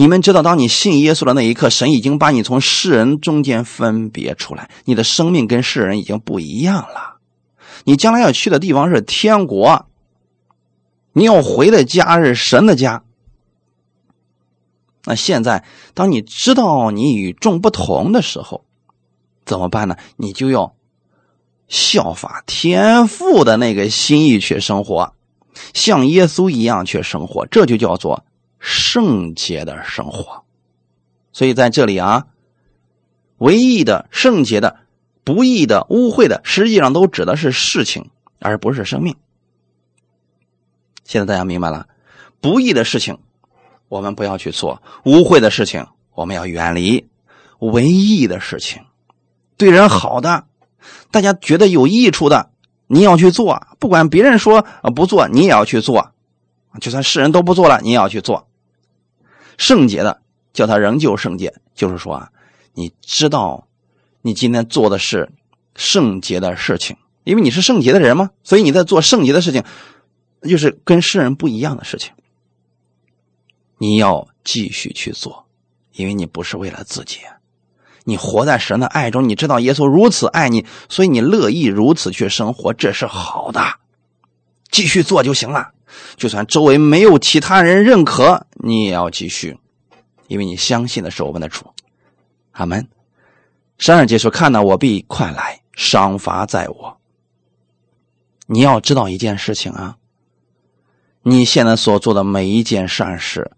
[0.00, 7.16] 你们知道，当你信耶稣的那一刻，神已经把你从世人中间分别出来，你的生命跟世人已经不一样了。
[7.82, 9.86] 你将来要去的地方是天国，
[11.12, 13.02] 你要回的家是神的家。
[15.04, 18.64] 那现在，当你知道你与众不同的时候，
[19.44, 19.96] 怎么办呢？
[20.16, 20.76] 你就要
[21.66, 25.12] 效法天父的那个心意去生活，
[25.74, 28.24] 像耶稣一样去生活，这就叫做。
[28.68, 30.44] 圣洁的生活，
[31.32, 32.26] 所以在这里啊，
[33.38, 34.80] 唯一的圣洁的、
[35.24, 38.10] 不义的、污秽的，实际上都指的是事情，
[38.40, 39.16] 而不是生命。
[41.04, 41.88] 现在大家明白了，
[42.42, 43.18] 不义的事情
[43.88, 47.08] 我们不要去做，污秽的事情我们要远离，
[47.60, 48.82] 唯义的事情，
[49.56, 50.44] 对人好的，
[51.10, 52.50] 大家觉得有益处的，
[52.86, 53.66] 你要去做。
[53.78, 56.12] 不管别人说不做，你也要去做。
[56.82, 58.47] 就算世人都不做了，你也要去做。
[59.58, 60.22] 圣洁的，
[60.54, 62.30] 叫他仍旧圣洁，就是说啊，
[62.72, 63.68] 你知道，
[64.22, 65.30] 你今天做的是
[65.74, 69.62] 圣洁的事情，因为你是圣洁的人嘛，所以你在做圣洁的事情，
[70.42, 72.12] 就是跟世人不一样的事情。
[73.76, 75.46] 你要继续去做，
[75.92, 77.18] 因为你不是为了自己，
[78.04, 83.60] 你活在神的爱中，你知道耶稣如此爱你，所以你乐意如此去生活，这是好的，
[84.70, 85.72] 继续做就行了。
[86.16, 89.56] 就算周围没有其他人认可，你也要继续，
[90.26, 91.64] 因为你相信的是我们的主。
[92.52, 92.88] 阿门。
[93.78, 96.98] 十二节说：“看到我必快来，赏罚在我。”
[98.50, 99.96] 你要知道一件事情啊，
[101.22, 103.52] 你现在所做的每一件善事，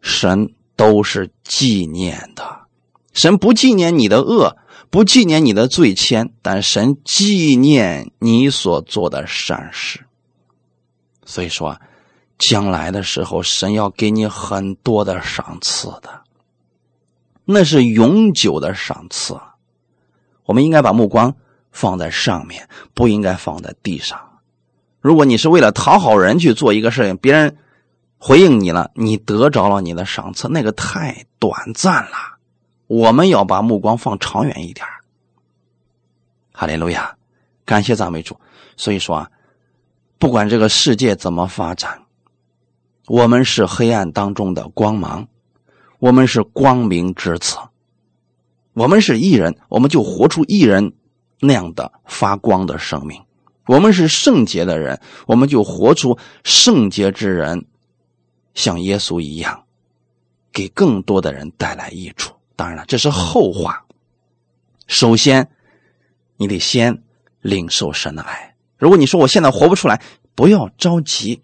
[0.00, 2.60] 神都是纪念的。
[3.12, 4.56] 神不纪念你的恶，
[4.88, 10.05] 不纪念你的罪愆，但神纪念你所做的善事。
[11.28, 11.78] 所以说，
[12.38, 16.22] 将来的时候，神要给你很多的赏赐的，
[17.44, 19.36] 那是永久的赏赐。
[20.44, 21.34] 我们应该把目光
[21.72, 24.38] 放在上面，不应该放在地上。
[25.00, 27.58] 如果你是为了讨好人去做一个事情，别人
[28.18, 32.38] 回应你了，你得着了你的赏赐，那个太短暂了。
[32.86, 34.86] 我们要把目光放长远一点。
[36.52, 37.16] 哈利路亚，
[37.64, 38.38] 感谢赞美主。
[38.76, 39.30] 所以说啊。
[40.18, 42.02] 不管这个世界怎么发展，
[43.06, 45.28] 我们是黑暗当中的光芒，
[45.98, 47.56] 我们是光明之子，
[48.72, 50.94] 我们是艺人，我们就活出艺人
[51.40, 53.20] 那样的发光的生命；
[53.66, 57.66] 我们是圣洁的人，我们就活出圣洁之人，
[58.54, 59.64] 像耶稣一样，
[60.50, 62.34] 给更多的人带来益处。
[62.56, 63.84] 当然了，这是后话。
[64.86, 65.50] 首先，
[66.38, 67.02] 你得先
[67.42, 68.55] 领受神的爱。
[68.78, 70.02] 如果你说我现在活不出来，
[70.34, 71.40] 不要着急，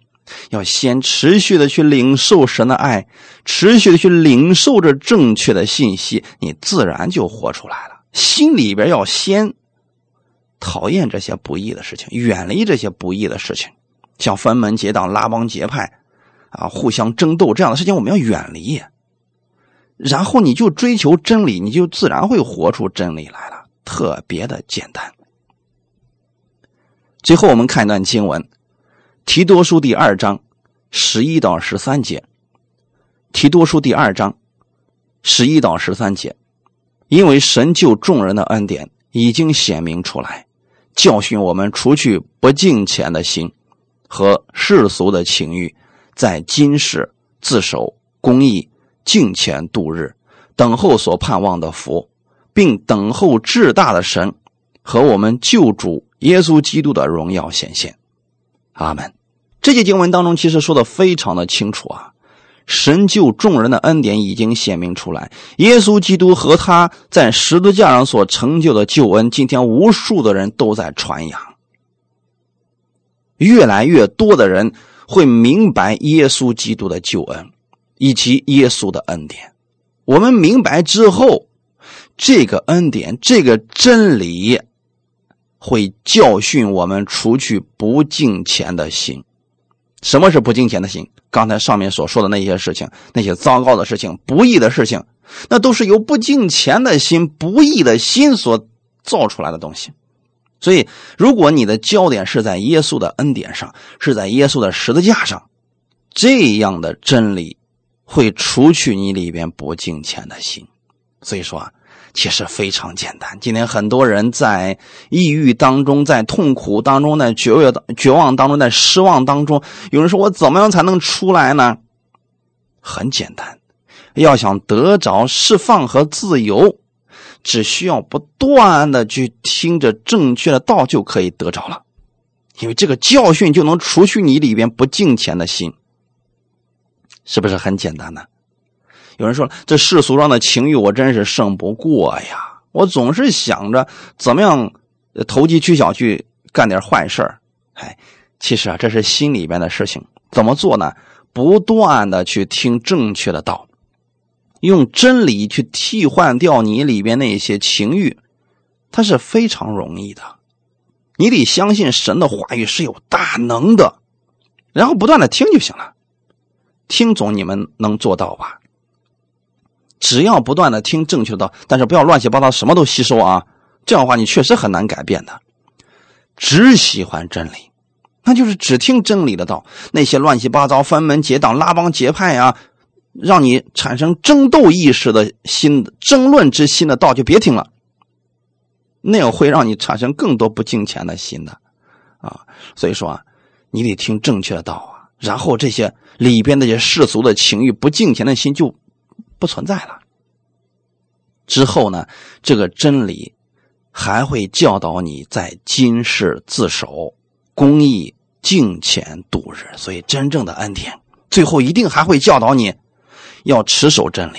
[0.51, 3.07] 要先持续的去领受神的爱，
[3.45, 8.03] 持续的去领受着正确的信息，你自然就活出来了。
[8.13, 9.55] 心里边要先
[10.61, 13.71] 讨厌这些不义的事情，远离这些不义的事情，
[14.19, 15.93] 像分门结党、拉帮结派
[16.51, 18.83] 啊、互相争斗这样的事情，我们要远离。
[19.97, 25.13] 然后你就追求真理，你就自然会活出真理来了，特别的简单。
[27.23, 28.43] 最后，我们看一段经文，
[29.25, 30.41] 《提多书》第二章
[30.91, 32.19] 十一到十三节，
[33.33, 34.37] 《提多书》第二章
[35.23, 36.35] 十一到十三节，
[37.07, 40.47] 因为神救众人的恩典已经显明出来，
[40.97, 43.53] 教训我们除去不敬虔的心
[44.09, 45.73] 和世俗的情欲，
[46.17, 47.09] 在今世
[47.41, 48.69] 自守公义、
[49.05, 50.13] 敬虔度日，
[50.57, 52.11] 等候所盼望的福，
[52.53, 54.35] 并等候至大的神
[54.83, 56.05] 和我们救主。
[56.23, 57.97] 耶稣基督的荣耀显现，
[58.73, 59.13] 阿门。
[59.61, 62.13] 这些经文当中其实说的非常的清楚啊，
[62.67, 71.41] 神救众人的恩典已经显明出来，耶稣基督和他在十字架上所成就的救恩，今天无数的人都在传扬，
[73.37, 74.73] 越来越多的人
[75.07, 77.51] 会明白耶稣基督的救恩
[77.99, 79.53] 以及耶稣的恩典。
[80.05, 81.47] 我们明白之后，
[82.17, 84.61] 这个恩典，这个真理。
[85.65, 89.23] 会教训我们除去不敬虔的心。
[90.03, 91.09] 什么是不敬虔的心？
[91.31, 95.05] 刚才上面所说的那些事情，那些糟糕的事情、不义的事情，
[95.49, 98.67] 那都是由不敬虔的心、不义的心所
[99.05, 99.93] 造出来的东西。
[100.61, 105.49] 所以，如果你的焦点是在耶稣的恩典上，是在耶稣的十字架上，
[106.13, 107.57] 这样的真理
[108.03, 110.67] 会除去你里边不敬虔的心。
[111.23, 111.73] 所以说啊。
[112.15, 113.39] 其实非常简单。
[113.41, 119.63] 今天很多人在抑郁当中，在痛苦当中，在绝望、绝望当中，在失望当中。
[119.91, 121.79] 有人说：“我怎么样才能出来呢？”
[122.81, 123.59] 很简单，
[124.15, 126.79] 要想得着释放和自由，
[127.43, 131.83] 只需要不断的去听着正确的道，就可以得着了。
[132.59, 135.73] 因为这个教训就能除去你里边不敬虔的心，
[137.25, 138.25] 是不是很简单呢？
[139.19, 142.61] 有人说这世俗上的情欲，我真是胜不过呀！
[142.73, 143.87] 我总是想着
[144.17, 144.73] 怎么样
[145.27, 147.39] 投机取巧去干点坏事儿。
[147.75, 147.99] 哎，
[148.41, 150.05] 其实啊，这是心里边的事情。
[150.31, 150.93] 怎么做呢？
[151.35, 153.69] 不断的去听正确的道，
[154.61, 158.19] 用真理去替换掉你里边那些情欲，
[158.91, 160.23] 它是非常容易的。
[161.17, 163.97] 你得相信神的话语是有大能的，
[164.73, 165.93] 然后不断的听就行了。
[166.89, 168.61] 听总你们能做到吧？
[170.03, 173.47] 只要不断的听正确的道，但是不要乱七八糟什么都吸收啊，
[173.87, 175.41] 这样的话你确实很难改变的。
[176.37, 177.71] 只喜欢真理，
[178.25, 179.65] 那就是只听真理的道。
[179.93, 182.59] 那些乱七八糟、分门结党、拉帮结派啊，
[183.13, 187.71] 让你产生争斗意识的心、争论之心的道，就别听了。
[189.03, 191.59] 那样会让你产生更多不敬虔的心的，
[192.19, 192.41] 啊，
[192.75, 193.21] 所以说啊，
[193.71, 198.75] 你得听正确的道啊，然后这些里边那些世俗的情欲、不敬虔的心就
[199.43, 199.99] 不存在了。
[201.49, 202.07] 之后呢，
[202.43, 203.35] 这个真理
[203.91, 207.13] 还会教导你在今世自守、
[207.53, 209.69] 公义、敬虔度日。
[209.77, 210.97] 所以，真正的恩典
[211.29, 212.73] 最后一定还会教导你
[213.43, 214.39] 要持守真理，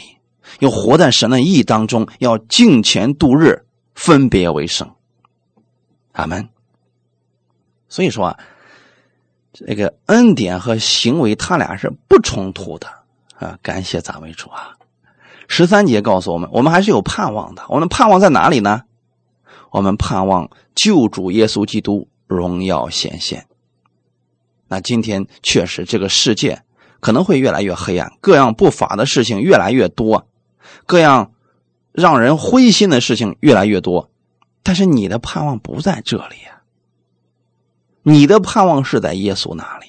[0.60, 3.66] 要活在神的意当中，要敬虔度日。
[3.96, 4.96] 分别为圣，
[6.14, 6.50] 阿门。
[7.88, 8.40] 所以说啊，
[9.52, 12.88] 这个恩典和行为，他俩是不冲突的
[13.36, 13.60] 啊。
[13.62, 14.74] 感谢咱们主啊！
[15.48, 17.64] 十三节告诉我们，我们还是有盼望的。
[17.70, 18.82] 我们盼望在哪里呢？
[19.72, 23.46] 我们盼望救主耶稣基督荣耀显现。
[24.68, 26.64] 那今天确实，这个世界
[27.00, 30.28] 可能会越来越黑暗，各样不法的事情越来越多，
[30.86, 31.32] 各样。
[31.92, 34.10] 让人灰心的事情越来越多，
[34.64, 36.64] 但是你的盼望不在这里呀。
[38.02, 39.86] 你的盼望是在耶稣那里，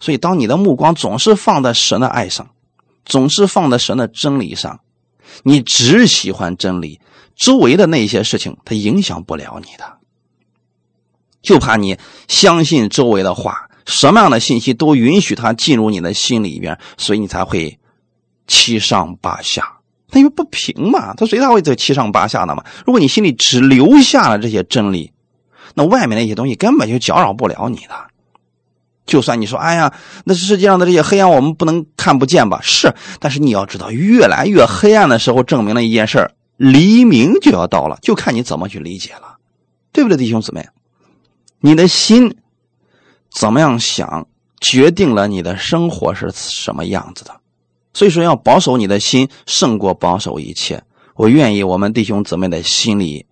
[0.00, 2.50] 所以当你的目光总是放在神的爱上，
[3.04, 4.80] 总是放在神的真理上，
[5.42, 7.00] 你只喜欢真理，
[7.36, 9.98] 周围的那些事情它影响不了你的。
[11.42, 11.96] 就怕你
[12.28, 17.78] 相信周围的话，什么样的信息都允许它进入你的心里边，所以你才会
[18.46, 19.78] 七上八下。
[20.12, 22.64] 他因为不平嘛，他谁他会这七上八下的嘛？
[22.84, 25.12] 如果你心里只留下了这些真理，
[25.74, 28.10] 那外面那些东西根本就搅扰不了你的。
[29.10, 29.92] 就算你说，哎呀，
[30.24, 32.60] 那世界上的这些黑暗我们不能看不见吧？
[32.62, 39.38] 是，但是你要知道，越来越黑暗的时候，证明了一件事黎明就要到了，就看你怎么去理解了，
[39.90, 40.68] 对不对，弟兄姊妹？
[41.58, 42.36] 你的心
[43.32, 44.28] 怎么样想，
[44.60, 47.40] 决定了你的生活是什么样子的。
[47.92, 50.80] 所以说，要保守你的心胜过保守一切。
[51.16, 53.26] 我愿意我们弟兄姊妹的心里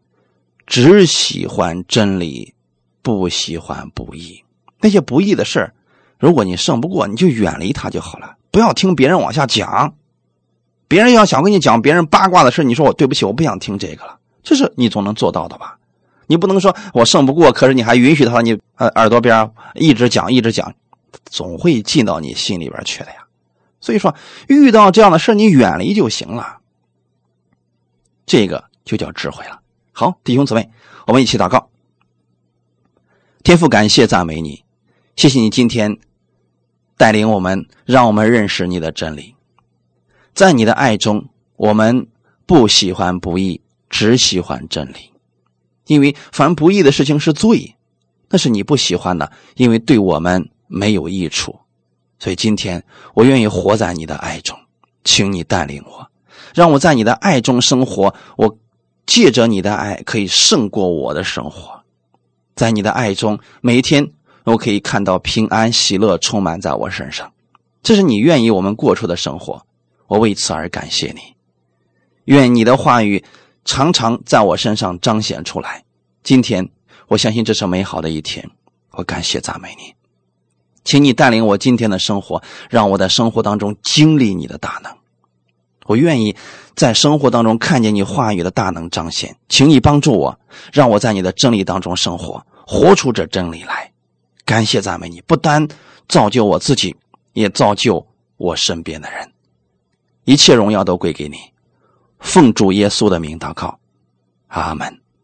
[0.66, 2.52] 只喜欢真理，
[3.00, 4.42] 不喜欢不义。
[4.80, 5.72] 那些不义的事
[6.18, 8.36] 如果你胜不过，你就远离他就好了。
[8.50, 9.94] 不要听别人往下讲，
[10.88, 14.18] 别人要想跟你讲别人八卦的事你说我对不起，我不想听这个了。
[14.42, 15.78] 这是你总能做到的吧？
[16.26, 20.74] 你不能说我胜不过，可是你还允许他你呃耳朵边一直讲一直讲，
[21.24, 23.26] 总会进到你心里边去的呀。
[23.80, 24.14] 所以说，
[24.48, 26.58] 遇到这样的事你远离就行了。
[28.26, 29.60] 这个就叫智慧了。
[29.92, 30.68] 好，弟兄姊妹，
[31.06, 31.70] 我们一起祷告。
[33.42, 34.64] 天父，感谢赞美你，
[35.18, 35.98] 谢谢你今天
[36.96, 39.34] 带领我们，让我们认识你的真理。
[40.32, 42.06] 在你的爱中，我们
[42.46, 43.60] 不喜欢不义，
[43.90, 45.12] 只喜欢真理。
[45.88, 47.74] 因为凡不义的事情是罪，
[48.28, 51.58] 那是你不喜欢的，因为对我们没有益处。
[52.20, 54.56] 所以今天我愿意活在你的爱中，
[55.02, 56.08] 请你带领我，
[56.54, 58.14] 让我在你的爱中生活。
[58.36, 58.56] 我
[59.04, 61.82] 借着你的爱可以胜过我的生活，
[62.54, 64.12] 在你的爱中，每一天
[64.48, 67.32] 我可以看到平安喜乐充满在我身上。
[67.82, 69.62] 这是你愿意我们过出的生活，
[70.06, 71.20] 我为此而感谢你。
[72.24, 73.24] 愿你的话语
[73.64, 75.84] 常常在我身上彰显出来。
[76.22, 76.68] 今天
[77.06, 78.50] 我相信这是美好的一天，
[78.92, 79.94] 我感谢赞美你。
[80.84, 84.92] 请你带领我今天的生活，让我在生活当中经历你的大能。
[85.86, 86.36] 我愿意
[86.74, 89.36] 在生活当中看见你话语的大能彰显。
[89.48, 90.38] 请你帮助我，
[90.72, 93.92] 让我在你的真理当中生活，活出这真理来。
[94.48, 95.68] 感谢赞美你，不单
[96.08, 96.96] 造就我自己，
[97.34, 98.06] 也造就
[98.38, 99.30] 我身边的人。
[100.24, 101.36] 一切荣耀都归给你。
[102.18, 103.78] 奉主耶稣的名祷告，
[104.46, 104.98] 阿门。